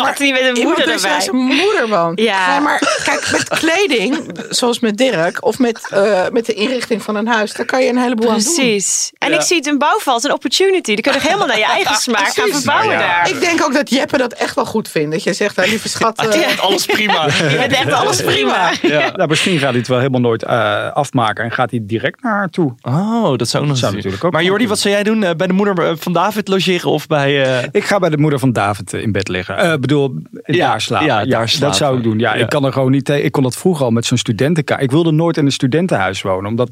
[0.02, 1.20] maar die met een moeder die erbij.
[1.20, 2.20] zijn moeder woont.
[2.20, 2.50] Ja.
[2.50, 7.16] Nee, maar kijk, met kleding, zoals met Dirk, of met, eh, met de inrichting van
[7.16, 8.54] een huis, daar kan je een heleboel aan doen.
[8.54, 9.10] Precies.
[9.18, 9.34] En Ja.
[9.36, 10.94] ik zie het een bouwval als een opportunity.
[10.94, 12.54] Dan kun je nog helemaal naar je eigen smaak gaan Precies.
[12.54, 13.06] verbouwen Nou ja.
[13.22, 13.28] daar.
[13.30, 15.12] Ik denk ook dat Jeppe dat echt wel goed vindt.
[15.12, 16.18] Dat je zegt, nou, lieve schat...
[16.26, 17.24] eh, Alles prima.
[17.26, 18.70] Je bent echt alles prima.
[18.82, 19.10] Ja.
[19.16, 22.32] Nou, misschien gaat hij het wel helemaal nooit eh, afmaken en gaat hij direct naar
[22.34, 22.74] haar toe.
[22.90, 25.22] Oh, dat zou ook nog Zou natuurlijk ook Maar Jordi, wat zou jij doen?
[25.22, 27.44] Eh, Bij de moeder eh, van David logeren of bij...
[27.62, 29.56] eh, Ik ga bij de moeder van David in bed liggen.
[29.58, 31.06] Eh bedoel, Ja, daar slapen.
[31.06, 31.66] ja, daar slapen.
[31.68, 32.18] Dat zou ik doen.
[32.18, 32.42] Ja, Ja.
[32.42, 33.24] ik kan er gewoon niet tegen.
[33.24, 34.82] Ik kon dat vroeger al met zo'n studentenkamer.
[34.84, 36.70] Ik wilde nooit in een studentenhuis wonen, omdat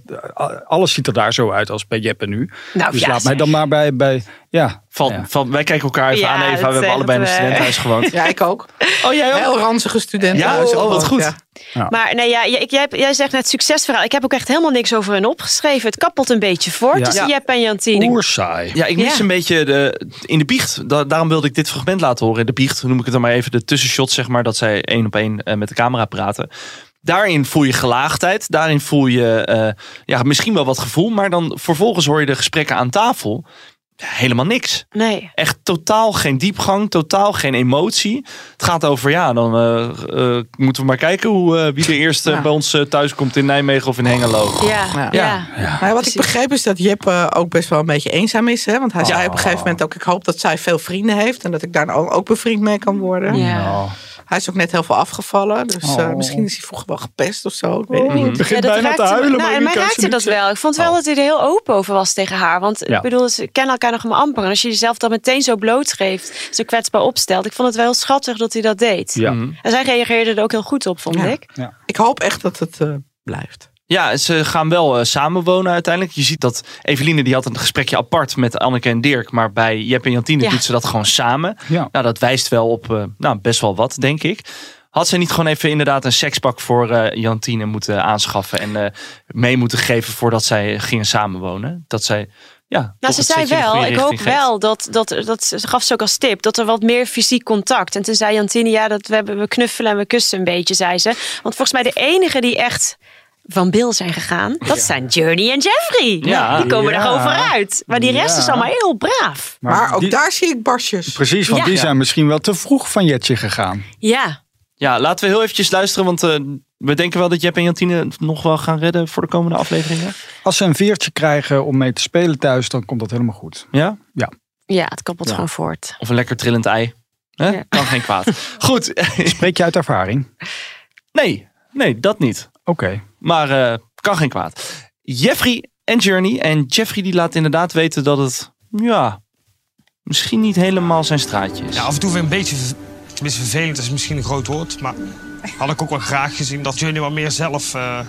[0.66, 2.50] alles ziet er daar zo uit als bij Jeppe nu.
[2.74, 4.82] Nou, dus ja, laat mij dan maar bij, bij ja.
[4.88, 5.24] Van, Ja.
[5.28, 6.66] van, wij kijken elkaar even Ja, aan, Eva.
[6.66, 8.10] We hebben allebei in een eh, studentenhuis gewoond.
[8.18, 8.66] Ja, ik ook.
[9.04, 9.38] Oh, jij ook?
[9.38, 10.38] Heel ranzige studenten.
[10.38, 11.32] Ja, oh, wat goed.
[11.88, 14.04] Maar nee, ja, jij, jij, jij zegt net succesverhaal.
[14.04, 15.86] Ik heb ook echt helemaal niks over hen opgeschreven.
[15.86, 17.04] Het kappelt een beetje voort Ja.
[17.04, 17.34] tussen Ja.
[17.34, 18.06] Jep en Jantine.
[18.06, 18.70] Oersaai.
[18.74, 19.20] Ja, ik mis Ja.
[19.20, 20.88] een beetje de, in de biecht.
[20.88, 22.40] Da- daarom wilde ik dit fragment laten horen.
[22.40, 24.42] In de biecht noem ik het dan maar even de tussenshot, zeg maar.
[24.42, 26.48] Dat zij één op één eh, met de camera praten.
[27.00, 28.50] Daarin voel je gelaagdheid.
[28.50, 29.68] Daarin voel je eh,
[30.04, 31.08] ja, misschien wel wat gevoel.
[31.08, 33.44] Maar dan vervolgens hoor je de gesprekken aan tafel.
[34.04, 34.84] Helemaal niks.
[34.90, 35.30] Nee.
[35.34, 38.26] Echt totaal geen diepgang, totaal geen emotie.
[38.52, 42.26] Het gaat over, ja, dan eh, eh, moeten we maar kijken hoe, eh, wie eerst
[42.26, 42.40] eh, Ja.
[42.40, 44.52] bij ons thuis komt in Nijmegen of in Hengelo.
[44.62, 45.46] Ja, ja.
[45.56, 45.78] Ja.
[45.80, 48.64] Maar wat ik begreep is dat Jeppe ook best wel een beetje eenzaam is.
[48.66, 48.78] Hè?
[48.78, 49.94] Want hij zei op een gegeven moment ook...
[49.94, 51.44] ik hoop dat zij veel vrienden heeft...
[51.44, 53.36] en dat ik daar ook bevriend mee kan worden.
[53.36, 53.86] Ja.
[54.28, 55.66] Hij is ook net heel veel afgevallen.
[55.66, 56.14] Dus eh, Oh.
[56.16, 57.80] misschien is hij vroeger wel gepest of zo.
[57.80, 58.26] Ik weet het Oh, niet.
[58.26, 59.38] het begint Ja, dat bijna te me- huilen.
[59.38, 60.50] Nou, maar mij raakte dat wel.
[60.50, 62.60] Ik vond wel dat hij er heel open over was tegen haar.
[62.60, 62.96] Want Ja.
[62.96, 64.42] ik bedoel, ze kennen elkaar nog maar amper.
[64.42, 67.46] En als je jezelf dan meteen zo blootgeeft, zo kwetsbaar opstelt.
[67.46, 69.14] Ik vond het wel heel schattig dat hij dat deed.
[69.14, 69.32] Ja.
[69.32, 69.50] Mhm.
[69.62, 71.24] En zij reageerde er ook heel goed op, vond Ja.
[71.24, 71.46] ik.
[71.86, 73.67] Ik hoop echt dat het eh, blijft.
[73.88, 76.14] Ja, ze gaan wel eh, samenwonen uiteindelijk.
[76.14, 79.30] Je ziet dat Eveline die had een gesprekje apart met Anneke en Dirk.
[79.30, 80.50] Maar bij Jep en Jantine Ja.
[80.50, 81.56] doet ze dat gewoon samen.
[81.68, 81.88] Ja.
[81.92, 84.40] Nou, dat wijst wel op eh, nou, best wel wat, denk ik.
[84.90, 88.90] Had ze niet gewoon even inderdaad een sekspak voor eh, Jantine moeten aanschaffen en eh,
[89.26, 91.84] mee moeten geven voordat zij gingen samenwonen?
[91.86, 92.28] Dat zij,
[92.66, 92.94] ja.
[93.00, 94.24] Nou, ze zei wel, ik hoop geeft.
[94.24, 97.42] wel dat, dat, dat, ze gaf ze ook als tip, dat er wat meer fysiek
[97.42, 97.96] contact.
[97.96, 100.74] En toen zei Jantine, ja, dat we, hebben, we knuffelen en we kussen een beetje,
[100.74, 101.08] zei ze.
[101.42, 102.98] Want volgens mij de enige die echt
[103.50, 106.30] van Bill zijn gegaan, dat zijn Journey en Jeffrey.
[106.30, 106.56] Ja.
[106.60, 106.96] Die komen Ja.
[106.98, 107.82] er gewoon vooruit.
[107.86, 108.42] Maar die rest Ja.
[108.42, 109.56] is allemaal heel braaf.
[109.60, 111.08] Maar, ook die- daar zie ik barsjes.
[111.12, 111.66] Precies, want Ja.
[111.68, 113.82] die zijn misschien wel te vroeg van Jetje gegaan.
[113.98, 114.46] Ja,
[114.80, 116.34] Ja, laten we heel eventjes luisteren, want eh,
[116.76, 119.56] we denken wel dat Jep en Jantine het nog wel gaan redden voor de komende
[119.58, 120.12] afleveringen.
[120.42, 123.66] Als ze een veertje krijgen om mee te spelen thuis, dan komt dat helemaal goed.
[123.70, 123.96] Ja?
[124.66, 125.34] ja het kappelt Ja.
[125.34, 125.96] gewoon voort.
[125.98, 126.92] Of een lekker trillend ei.
[127.34, 127.48] Hè?
[127.48, 127.62] Ja.
[127.68, 128.26] Kan geen kwaad.
[128.58, 128.92] Goed.
[129.24, 130.26] Spreek je uit ervaring?
[131.12, 132.50] nee, nee, dat niet.
[132.64, 133.02] Oké.
[133.18, 134.86] Maar eh, kan geen kwaad.
[135.02, 136.40] Jeffrey en Journey.
[136.40, 139.22] En Jeffrey die laat inderdaad weten dat het, ja,
[140.02, 141.74] misschien niet helemaal zijn straatje is.
[141.74, 142.56] Ja, af en toe ik een beetje,
[143.14, 144.94] tenminste vervelend is misschien een groot woord, maar
[145.58, 148.00] had ik ook wel graag gezien dat jullie wat meer zelf eh,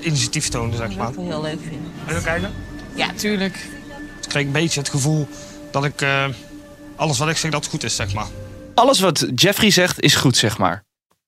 [0.00, 1.12] initiatief tonen, zeg maar.
[1.16, 1.92] heel leuk vinden.
[2.06, 2.52] Wil je kijken?
[2.94, 3.54] Ja, tuurlijk.
[4.22, 5.28] Ik kreeg een beetje het gevoel
[5.70, 6.24] dat ik eh,
[6.96, 8.26] alles wat ik zeg dat goed is, zeg maar.
[8.74, 10.85] Alles wat Jeffrey zegt is goed, zeg maar.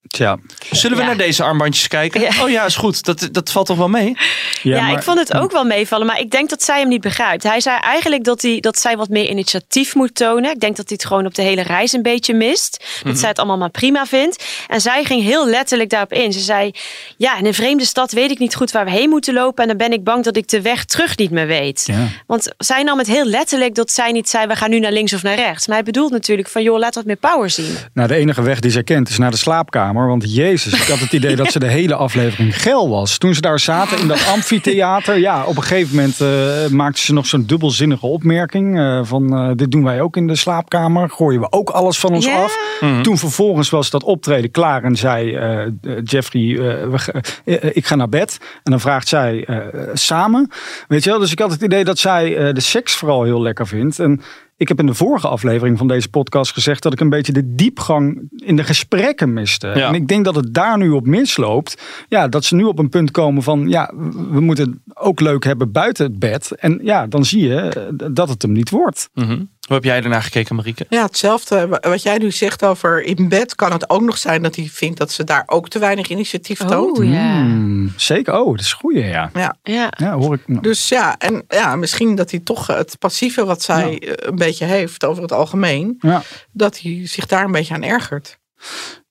[0.08, 0.36] Tja.
[0.70, 1.08] Zullen we Ja.
[1.08, 2.20] naar deze armbandjes kijken?
[2.20, 2.30] Ja.
[2.42, 3.04] Oh ja, is goed.
[3.04, 4.16] Dat, dat valt toch wel mee?
[4.62, 7.00] Ja, maar- ik vond het ook wel meevallen, maar ik denk dat zij hem niet
[7.00, 7.42] begrijpt.
[7.42, 10.50] Hij zei eigenlijk dat, hij, dat zij wat meer initiatief moet tonen.
[10.50, 12.84] Ik denk dat hij het gewoon op de hele reis een beetje mist.
[13.04, 14.44] Dat zij het allemaal maar prima vindt.
[14.68, 16.32] En zij ging heel letterlijk daarop in.
[16.32, 16.70] Ze zei,
[17.16, 19.62] ja, in een vreemde stad weet ik niet goed waar we heen moeten lopen.
[19.62, 21.82] En dan ben ik bang dat ik de weg terug niet meer weet.
[21.86, 22.06] Ja.
[22.26, 25.12] Want zij nam het heel letterlijk dat zij niet zei, we gaan nu naar links
[25.12, 25.66] of naar rechts.
[25.66, 27.76] Maar hij bedoelt natuurlijk van, joh, laat wat meer power zien.
[27.94, 29.97] Nou, de enige weg die zij kent is naar de slaapkamer.
[30.06, 33.18] Want jezus, ik had het idee dat ze de hele aflevering geil was.
[33.18, 35.18] Toen ze daar zaten in dat amfitheater.
[35.18, 38.78] Ja, op een gegeven moment eh maakte ze nog zo'n dubbelzinnige opmerking.
[38.78, 41.10] eh, van, eh, dit doen wij ook in de slaapkamer.
[41.10, 42.56] Gooien we ook alles van ons af.
[43.02, 44.84] Toen vervolgens was dat optreden klaar.
[44.84, 45.36] En zei
[46.04, 46.56] Jeffrey,
[46.90, 46.98] we
[47.72, 48.38] ik ga naar bed.
[48.62, 49.56] En dan vraagt zij eh,
[49.92, 50.50] samen.
[50.88, 53.42] Weet je wel, dus ik had het idee dat zij eh, de seks vooral heel
[53.42, 53.98] lekker vindt.
[53.98, 54.20] En
[54.58, 57.54] ik heb in de vorige aflevering van deze podcast gezegd dat ik een beetje de
[57.54, 59.66] diepgang in de gesprekken miste.
[59.66, 59.88] Ja.
[59.88, 61.82] En ik denk dat het daar nu op misloopt.
[62.08, 63.92] Ja, dat ze nu op een punt komen van ja,
[64.30, 66.52] we moeten het ook leuk hebben buiten het bed.
[66.52, 69.08] En ja, dan zie je eh, dat het hem niet wordt.
[69.14, 69.40] Mhm.
[69.68, 70.86] Hoe heb jij ernaar gekeken, Marieke?
[70.88, 71.80] Ja, hetzelfde.
[71.80, 74.98] Wat jij nu zegt over in bed, kan het ook nog zijn dat hij vindt
[74.98, 76.98] dat ze daar ook te weinig initiatief toont.
[76.98, 77.40] Oh ja.
[77.40, 79.30] Hmm, zeker, oh, dat is goeie, ja.
[79.34, 79.56] Ja.
[79.62, 79.92] ja.
[79.96, 80.62] Ja, hoor ik.
[80.62, 84.47] Dus ja, en ja, misschien dat hij toch het passieve wat zij eh, een beetje
[84.56, 86.22] heeft over het algemeen, Ja,
[86.52, 88.38] dat hij zich daar een beetje aan ergert.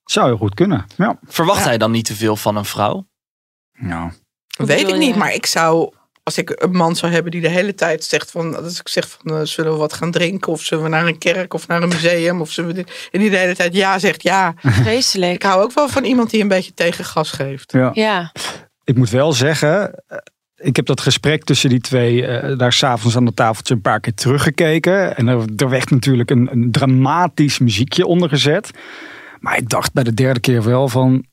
[0.06, 0.86] zou heel goed kunnen.
[0.96, 1.20] Ja.
[1.28, 3.08] Verwacht hij dan niet te veel van een vrouw?
[3.74, 4.12] Nou,
[4.58, 5.94] Weet ik niet, maar ik zou
[6.28, 9.10] als ik een man zou hebben die de hele tijd zegt van, als ik zeg
[9.10, 11.82] van, eh, zullen we wat gaan drinken of zullen we naar een kerk of naar
[11.84, 14.54] een museum of zullen we dit, en die de hele tijd ja zegt, ja.
[14.82, 15.34] Vreselijk.
[15.34, 17.72] Ik hou ook wel van iemand die een beetje tegen gas geeft.
[17.72, 17.90] Ja.
[17.94, 18.32] Ja.
[18.84, 20.04] Ik moet wel zeggen,
[20.58, 24.00] ik heb dat gesprek tussen die twee eh, daar s'avonds aan de tafeltje een paar
[24.00, 25.18] keer teruggekeken.
[25.18, 28.72] En er, er werd natuurlijk een, een dramatisch muziekje onder gezet.
[29.40, 31.26] Maar ik dacht bij de derde keer wel van,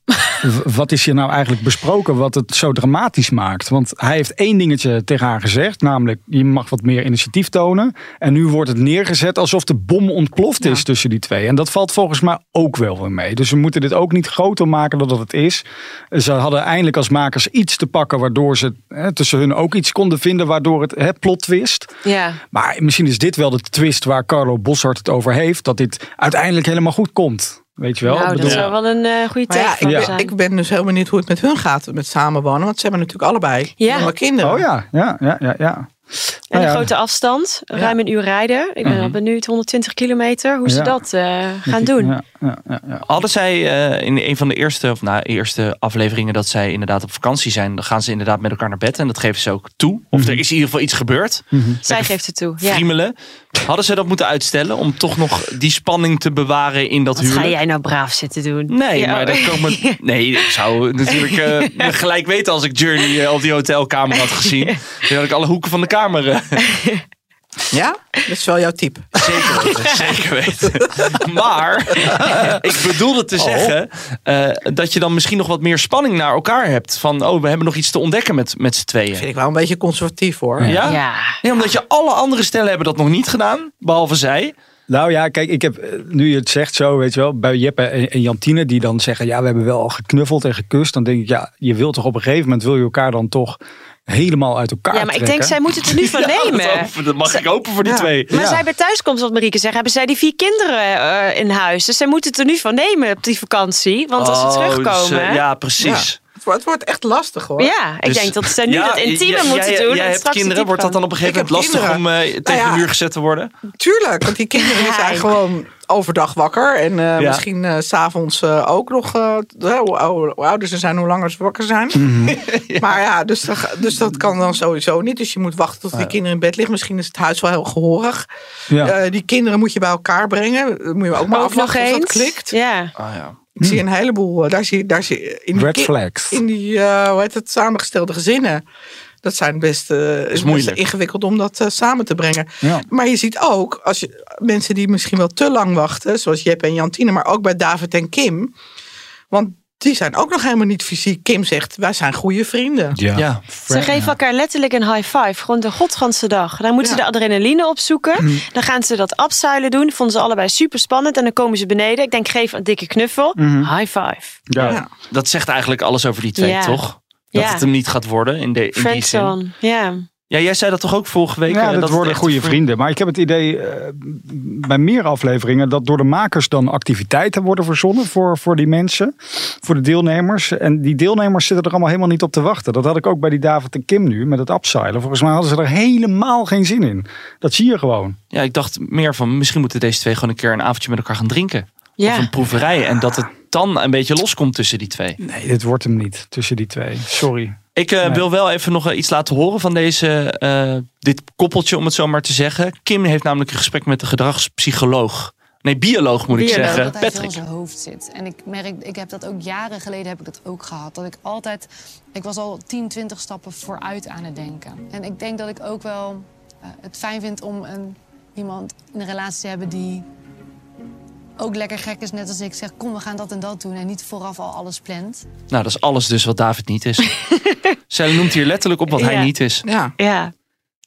[0.63, 3.69] wat is hier nou eigenlijk besproken wat het zo dramatisch maakt?
[3.69, 7.93] Want hij heeft één dingetje tegen haar gezegd, namelijk je mag wat meer initiatief tonen.
[8.19, 11.47] En nu wordt het neergezet alsof de bom ontploft is tussen die twee.
[11.47, 13.35] En dat valt volgens mij ook wel weer mee.
[13.35, 15.65] Dus we moeten dit ook niet groter maken dan dat het is.
[16.09, 19.91] Ze hadden eindelijk als makers iets te pakken waardoor ze hè, tussen hun ook iets
[19.91, 21.95] konden vinden waardoor het hè, plot twist.
[22.03, 22.33] Ja.
[22.49, 25.63] Maar misschien is dit wel de twist waar Carlo Boshart het over heeft.
[25.63, 27.63] Dat dit uiteindelijk helemaal goed komt.
[27.75, 28.17] Weet je wel?
[28.17, 30.19] Nou, Ik dat zou wel een eh, goede Maar ja, ik, zijn.
[30.19, 32.63] ik ben dus heel benieuwd hoe het met hun gaat met samenwonen.
[32.65, 34.11] Want ze hebben natuurlijk allebei Ja.
[34.11, 34.51] kinderen.
[34.53, 35.55] Oh ja, ja, ja, ja.
[35.57, 35.87] ja.
[36.07, 36.13] En
[36.47, 36.75] Nou een ja.
[36.75, 38.69] grote afstand, ruim een uur rijden.
[38.73, 39.01] Ik ben Mhm.
[39.01, 40.83] wel benieuwd, 120 kilometer, hoe ze Ja.
[40.83, 42.05] dat eh, gaan doen.
[42.07, 43.01] Ja, ja, ja, ja.
[43.05, 43.51] Hadden zij
[43.99, 47.51] eh, in een van de eerste, of nou, eerste afleveringen dat zij inderdaad op vakantie
[47.51, 50.01] zijn, dan gaan ze inderdaad met elkaar naar bed en dat geven ze ook toe.
[50.09, 50.29] Of Mhm.
[50.29, 51.43] er is in ieder geval iets gebeurd.
[51.81, 52.55] Zij geeft het toe.
[52.57, 52.73] Ja.
[52.73, 53.15] Friemelen.
[53.65, 57.25] Hadden ze dat moeten uitstellen om toch nog die spanning te bewaren in dat Wat
[57.31, 58.65] ga jij nou braaf zitten doen?
[58.67, 59.11] Nee, Ja.
[59.11, 61.37] maar dat me, Nee, ik zou natuurlijk
[61.77, 64.65] eh, gelijk weten als ik Journey eh, op die hotelkamer had gezien.
[65.09, 66.29] Dan had ik alle hoeken van de kamer.
[66.29, 66.37] eh,
[67.71, 67.97] Ja?
[68.11, 68.99] Dat is wel jouw type.
[69.11, 69.95] Zeker weten.
[70.05, 71.33] Zeker weten.
[71.33, 71.87] Maar
[72.71, 73.89] ik bedoelde te zeggen
[74.23, 76.97] eh, dat je dan misschien nog wat meer spanning naar elkaar hebt.
[76.97, 79.15] Van, oh, we hebben nog iets te ontdekken met, met z'n tweeën.
[79.15, 80.63] Vind ik wel een beetje conservatief hoor.
[80.63, 80.89] Ja?
[80.89, 81.13] Ja.
[81.41, 84.53] Ja, omdat je alle andere stellen hebben dat nog niet gedaan, behalve zij.
[84.87, 87.57] Nou ja, kijk, ik heb, eh, nu je het zegt zo, weet je wel, bij
[87.57, 90.93] Jeppe en, en Jantine die dan zeggen, ja, we hebben wel al geknuffeld en gekust.
[90.93, 93.29] Dan denk ik, ja, je wilt toch op een gegeven moment, wil je elkaar dan
[93.29, 93.57] toch
[94.05, 96.89] helemaal uit elkaar Ja, maar ik denk, zij moeten het er nu van Ja, nemen.
[96.95, 97.97] dat, dat mag ik hopen voor die Ja.
[97.99, 98.27] twee.
[98.29, 98.47] Maar Ja.
[98.47, 101.85] zij bij thuiskomst, wat Marieke zegt, hebben zij die vier kinderen eh, in huis.
[101.85, 104.07] Dus zij moeten het er nu van nemen op die vakantie.
[104.07, 105.25] Want als ze Oh, terugkomen...
[105.27, 106.21] dus, ja, precies.
[106.45, 107.61] Het wordt, het wordt echt lastig hoor.
[107.61, 109.95] Ja, ik Dus- denk dat ze nu Ja, dat intieme moeten jij, doen.
[109.95, 112.41] Jij en hebt kinderen, wordt dat dan op een gegeven moment lastig om eh, tegen
[112.43, 112.71] Nou ja.
[112.71, 113.51] de muur gezet te worden?
[113.77, 116.75] Tuurlijk, want die kinderen zijn gewoon overdag wakker.
[116.75, 117.27] En eh, Ja.
[117.27, 121.31] misschien s s'avonds eh ook nog, eh, hoe, ouder, hoe ouder ze zijn, hoe langer
[121.31, 121.91] ze wakker zijn.
[121.93, 122.35] Mhm.
[122.81, 125.17] Maar ja, dus, dat dus dat kan dan sowieso niet.
[125.17, 126.73] Dus je moet wachten tot die kinderen in bed liggen.
[126.73, 128.25] Misschien is het huis wel heel gehoorig.
[128.67, 128.87] Ja.
[128.87, 130.77] Eh, die kinderen moet je bij elkaar brengen.
[130.77, 132.49] Dan moet je ook maar Ook nog afwachten of dat klikt.
[132.49, 132.91] Ja.
[132.93, 133.33] Ah, ja.
[133.57, 136.31] Ik zie een heleboel, eh, daar zie, daar zie in die, Red ki- flags.
[136.31, 138.65] in die eh, hoe heet het, samengestelde gezinnen.
[139.19, 142.47] Dat zijn best, eh, is best ingewikkeld om dat samen te brengen.
[142.59, 142.81] Ja.
[142.89, 146.61] Maar je ziet ook, als je, mensen die misschien wel te lang wachten, zoals Jep
[146.63, 148.53] en Jantine, maar ook bij David en Kim.
[149.29, 151.23] Want die zijn ook nog helemaal niet fysiek.
[151.23, 152.91] Kim zegt, wij zijn goede vrienden.
[152.93, 153.17] Ja.
[153.17, 153.41] Ja.
[153.67, 155.33] Ze geven elkaar letterlijk een high five.
[155.43, 156.57] Gewoon de godganse dag.
[156.57, 158.39] Dan moeten ze de adrenaline opzoeken.
[158.53, 159.91] Dan gaan ze dat abzuilen doen.
[159.91, 161.17] Vonden ze allebei super spannend.
[161.17, 162.03] En dan komen ze beneden.
[162.05, 163.33] Ik denk, geef een dikke knuffel.
[163.37, 164.21] High five.
[164.43, 164.71] Ja.
[164.71, 164.87] Ja.
[165.09, 166.65] Dat zegt eigenlijk alles over die twee, Ja.
[166.65, 166.99] toch?
[167.29, 167.51] Dat Ja.
[167.51, 169.53] het hem niet gaat worden in, de, in die zin.
[169.59, 169.93] Ja.
[170.27, 171.53] Ja, jij zei dat toch ook vorige week?
[171.53, 172.77] Ja, eh, dat, het worden goede vrienden.
[172.77, 173.89] Maar ik heb het idee eh,
[174.67, 179.15] bij meer afleveringen dat door de makers dan activiteiten worden verzonnen voor, voor die mensen,
[179.59, 180.51] voor de deelnemers.
[180.51, 182.73] En die deelnemers zitten er allemaal helemaal niet op te wachten.
[182.73, 185.01] Dat had ik ook bij die David en Kim nu met het upseilen.
[185.01, 187.05] Volgens mij hadden ze er helemaal geen zin in.
[187.39, 188.15] Dat zie je gewoon.
[188.27, 190.97] Ja, ik dacht meer van misschien moeten deze twee gewoon een keer een avondje met
[190.97, 191.67] elkaar gaan drinken.
[191.95, 192.11] Ja.
[192.11, 192.87] Of een proeverij.
[192.87, 195.15] En dat het dan een beetje loskomt tussen die twee.
[195.17, 196.97] Nee, dit wordt hem niet tussen die twee.
[196.97, 197.57] Sorry.
[197.75, 198.09] Ik eh, Nee.
[198.09, 202.07] wil wel even nog iets laten horen van deze, eh, dit koppeltje, om het zo
[202.07, 202.79] maar te zeggen.
[202.83, 205.33] Kim heeft namelijk een gesprek met de gedragspsycholoog.
[205.61, 206.65] Nee, bioloog moet ik Bioloog.
[206.65, 206.83] zeggen.
[206.83, 207.31] dat hij veel in Patrick.
[207.43, 208.11] zijn hoofd zit.
[208.13, 210.95] En ik merk, ik heb dat ook jaren geleden heb ik dat ook gehad.
[210.95, 211.67] Dat ik altijd,
[212.13, 214.73] ik was al 10, 20 stappen vooruit aan het denken.
[214.91, 216.23] En ik denk dat ik ook wel
[216.61, 217.95] eh, het fijn vind om een,
[218.33, 220.03] iemand in een relatie te hebben die
[221.37, 222.11] ook lekker gek is.
[222.11, 223.73] Net als ik zeg, kom we gaan dat en dat doen.
[223.75, 225.25] En niet vooraf al alles plant.
[225.47, 226.99] Nou, dat is alles dus wat David niet is.
[227.87, 229.61] Zij noemt hier letterlijk op wat hij niet is.
[229.65, 229.93] Ja.
[229.95, 230.33] Ja.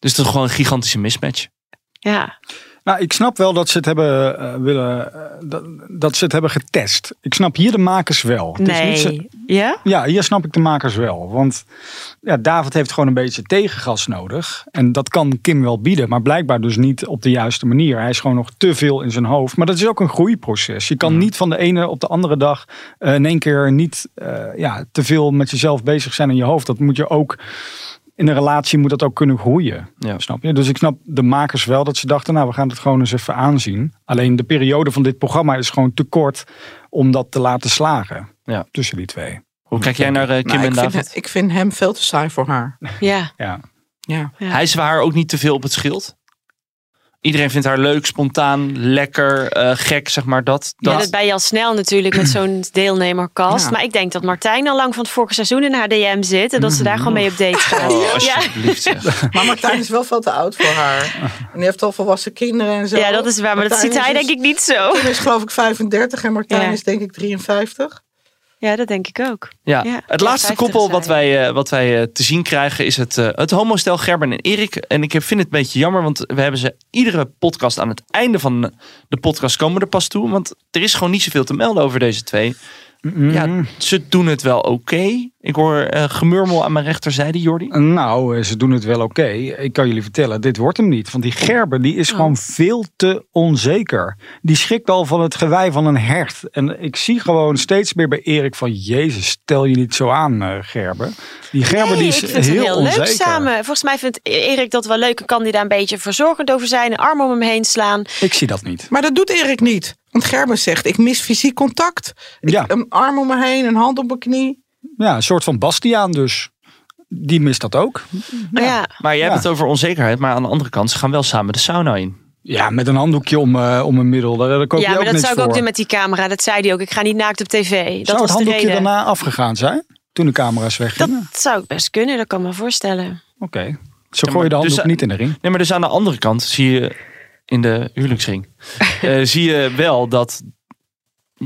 [0.00, 1.46] Dus het is gewoon een gigantische mismatch.
[1.92, 2.38] Ja.
[2.88, 6.32] Nou, ik snap wel dat ze het hebben eh, willen, eh, dat, dat ze het
[6.32, 7.14] hebben getest.
[7.20, 8.52] Ik snap hier de makers wel.
[8.58, 9.28] Het is niet zo- Nee.
[9.46, 9.76] Ja?
[9.84, 11.30] Ja, hier snap ik de makers wel.
[11.30, 11.64] Want
[12.20, 14.64] ja, David heeft gewoon een beetje tegengas nodig.
[14.70, 17.98] En dat kan Kim wel bieden, maar blijkbaar dus niet op de juiste manier.
[18.00, 19.56] Hij is gewoon nog te veel in zijn hoofd.
[19.56, 20.88] Maar dat is ook een groeiproces.
[20.88, 22.64] Je kan niet van de ene op de andere dag
[22.98, 26.44] eh, in één keer niet eh, ja, te veel met jezelf bezig zijn in je
[26.44, 26.66] hoofd.
[26.66, 27.38] Dat moet je ook.
[28.18, 29.88] In een relatie moet dat ook kunnen groeien.
[29.98, 30.18] Ja.
[30.18, 30.52] Snap je?
[30.52, 33.12] Dus ik snap de makers wel dat ze dachten, nou, we gaan het gewoon eens
[33.12, 33.92] even aanzien.
[34.04, 36.44] Alleen de periode van dit programma is gewoon te kort
[36.88, 38.28] om dat te laten slagen.
[38.44, 38.66] Ja.
[38.70, 39.40] Tussen die twee.
[39.62, 40.92] Hoe kijk jij naar eh, Kim Nou, en ik, David?
[40.92, 42.78] vind, ik vind hem veel te saai voor haar.
[43.00, 43.32] Ja.
[43.36, 43.60] Ja.
[44.00, 44.32] Ja.
[44.36, 46.16] Hijsen we haar ook niet te veel op het schild?
[47.28, 50.74] Iedereen vindt haar leuk, spontaan, lekker, eh, gek, zeg maar dat.
[50.78, 51.00] Ja, dat.
[51.00, 53.64] dat ben je al snel natuurlijk met zo'n deelnemerkast.
[53.64, 53.70] Ja.
[53.70, 56.52] Maar ik denk dat Martijn al lang van het vorige seizoen in haar DM zit.
[56.52, 57.92] En dat ze daar gewoon mee op date gaat.
[57.92, 58.34] Oh, ja.
[58.34, 59.22] alsjeblieft zeg.
[59.32, 61.02] Maar Martijn is wel veel te oud voor haar.
[61.22, 62.96] En die heeft al volwassen kinderen en zo.
[62.96, 64.90] Ja, dat is waar, maar dat ziet hij is denk ik niet zo.
[64.90, 66.70] Kim is geloof ik 35 en Martijn Ja.
[66.70, 68.02] is denk ik 53.
[68.58, 69.48] Ja, dat denk ik ook.
[69.62, 69.82] Ja.
[69.84, 70.00] Ja.
[70.06, 73.18] Het laatste 50 koppel wat wij, eh, wat wij eh, te zien krijgen is het,
[73.18, 74.76] eh, het homostel Gerben en Erik.
[74.76, 78.02] En ik vind het een beetje jammer, want we hebben ze iedere podcast aan het
[78.10, 78.72] einde van
[79.08, 80.30] de podcast komen er pas toe.
[80.30, 82.56] Want er is gewoon niet zoveel te melden over deze twee.
[83.00, 85.30] Ja, ze doen het wel oké.
[85.40, 87.66] Ik hoor eh, gemurmel aan mijn rechterzijde, Jordi.
[87.68, 89.26] Nou, eh, ze doen het wel oké.
[89.26, 91.10] Ik kan jullie vertellen, dit wordt hem niet.
[91.10, 94.16] Want die Gerber die is gewoon veel te onzeker.
[94.42, 96.42] Die schrikt al van het gewei van een hert.
[96.50, 98.72] En ik zie gewoon steeds meer bij Erik van...
[98.72, 101.10] Jezus, stel je niet zo aan, eh, Gerber.
[101.52, 103.00] Die Gerber Nee, die is ik vind heel, het heel onzeker.
[103.04, 103.52] leuk samen.
[103.54, 105.20] Volgens mij vindt Erik dat wel leuk.
[105.20, 106.92] En kan die daar een beetje verzorgend over zijn.
[106.92, 108.02] Een arm om hem heen slaan.
[108.20, 108.86] Ik zie dat niet.
[108.90, 109.96] Maar dat doet Erik niet.
[110.18, 112.12] Want Gerben zegt, ik mis fysiek contact.
[112.40, 112.64] Ik, Ja.
[112.68, 114.64] Een arm om me heen, een hand op mijn knie.
[114.96, 116.50] Ja, een soort van Bastiaan dus.
[117.08, 118.02] Die mist dat ook.
[118.52, 118.88] Ja.
[118.98, 119.30] Maar jij Ja.
[119.32, 120.18] hebt het over onzekerheid.
[120.18, 122.16] Maar aan de andere kant, ze gaan wel samen de sauna in.
[122.42, 124.36] Ja, met een handdoekje om, eh, om een middel.
[124.36, 126.28] Daar, daar koop je Ja, ook maar dat zou ik ook doen met die camera.
[126.28, 126.80] Dat zei hij ook.
[126.80, 127.96] Ik ga niet naakt op tv.
[127.98, 128.82] Dat Zou was het de handdoekje reden.
[128.84, 129.84] daarna afgegaan zijn?
[130.12, 131.28] Toen de camera's weggingen?
[131.30, 132.16] Dat zou ik best kunnen.
[132.16, 133.22] Dat kan ik me voorstellen.
[133.38, 133.78] Oké.
[134.10, 135.38] Zo gooi je de handdoek Dus, niet in de ring.
[135.40, 136.96] Nee, maar dus aan de andere kant zie je
[137.48, 138.48] in de huwelijksring.
[139.02, 140.42] eh, zie je wel dat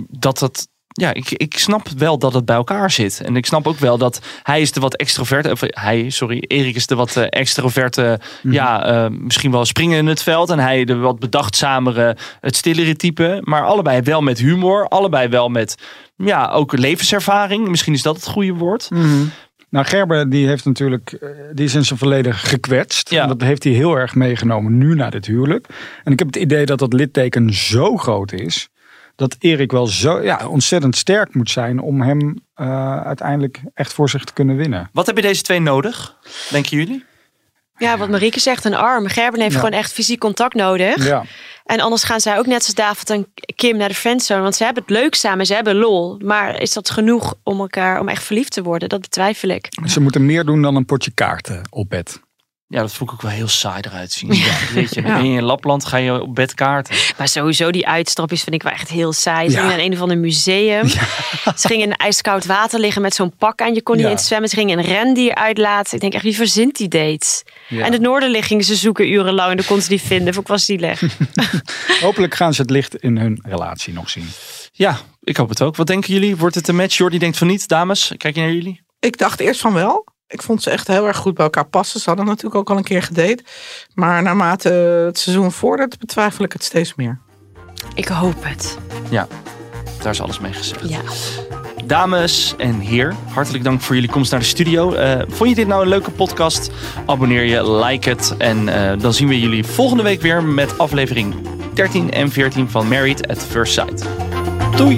[0.08, 0.70] dat het.
[0.94, 3.20] Ja, ik, ik snap wel dat het bij elkaar zit.
[3.20, 5.50] En ik snap ook wel dat hij is de wat extroverte.
[5.50, 8.20] Of hij, sorry, Erik is de wat eh, extroverte.
[8.42, 8.54] Mhm.
[8.54, 10.50] Ja, eh, misschien wel springen in het veld.
[10.50, 13.38] En hij de wat bedachtzamere, het stillere type.
[13.44, 14.88] Maar allebei wel met humor.
[14.88, 15.74] Allebei wel met.
[16.16, 17.68] Ja, ook levenservaring.
[17.68, 18.88] Misschien is dat het goede woord.
[19.72, 23.10] Nou, Gerber die heeft natuurlijk, eh, die is in zijn verleden gekwetst.
[23.10, 23.22] Ja.
[23.22, 25.66] En dat heeft hij heel erg meegenomen nu naar dit huwelijk.
[26.04, 28.68] En ik heb het idee dat dat litteken zo groot is.
[29.16, 34.08] Dat Erik wel zo ja, ontzettend sterk moet zijn om hem eh, uiteindelijk echt voor
[34.08, 34.88] zich te kunnen winnen.
[34.92, 36.16] Wat hebben deze twee nodig,
[36.50, 37.04] denken jullie?
[37.82, 39.06] Ja, wat Marieke zegt, een arm.
[39.06, 39.58] Gerben heeft Ja.
[39.58, 41.06] gewoon echt fysiek contact nodig.
[41.06, 41.24] Ja.
[41.64, 43.26] En anders gaan zij ook net zoals David en
[43.56, 44.42] Kim naar de friendzone.
[44.42, 46.18] Want ze hebben het leuk samen, ze hebben lol.
[46.24, 48.88] Maar is dat genoeg om elkaar, om echt verliefd te worden?
[48.88, 49.68] Dat betwijfel ik.
[49.86, 52.20] Ze moeten meer doen dan een potje kaarten op bed.
[52.72, 54.32] Ja, dat vond ik ook wel heel saai eruit zien.
[54.44, 56.94] Ja, weet je, in Lapland, ga je op bed kaarten.
[57.18, 59.48] Maar sowieso die uitstapjes vind ik wel echt heel saai.
[59.48, 59.60] Ze Ja.
[59.60, 60.88] gingen naar een of ander museum.
[61.62, 63.74] Ze gingen in ijskoud water liggen met zo'n pak aan.
[63.74, 64.10] Je kon niet Ja.
[64.10, 64.48] eens zwemmen.
[64.48, 65.94] Ze gingen een rendier uitlaten.
[65.94, 67.42] Ik denk echt, wie verzint die dates?
[67.68, 67.84] Ja.
[67.84, 69.50] En het Noorderlicht gingen ze zoeken urenlang.
[69.50, 70.34] En dan kon ze die vinden.
[70.34, 71.02] Vond ik was zielig.
[72.00, 74.28] Hopelijk gaan ze het licht in hun relatie nog zien.
[74.72, 75.76] Ja, ik hoop het ook.
[75.76, 76.36] Wat denken jullie?
[76.36, 76.96] Wordt het een match?
[76.96, 77.68] Jordi denkt van niet.
[77.68, 78.80] Dames, kijk je naar jullie?
[79.00, 80.06] Ik dacht eerst van wel.
[80.32, 82.00] Ik vond ze echt heel erg goed bij elkaar passen.
[82.00, 83.44] Ze hadden natuurlijk ook al een keer gedate.
[83.94, 84.68] Maar naarmate
[85.06, 87.18] het seizoen vordert, betwijfel ik het steeds meer.
[87.94, 88.78] Ik hoop het.
[89.10, 89.26] Ja,
[90.02, 90.88] daar is alles mee gezegd.
[90.88, 91.00] Ja.
[91.84, 94.92] Dames en heer, hartelijk dank voor jullie komst naar de studio.
[94.92, 96.70] Eh, vond je dit nou een leuke podcast?
[97.06, 98.34] Abonneer je, like het.
[98.38, 101.34] En eh, dan zien we jullie volgende week weer met aflevering
[101.74, 104.06] 13 en 14 van Married at First Sight.
[104.76, 104.96] Doei!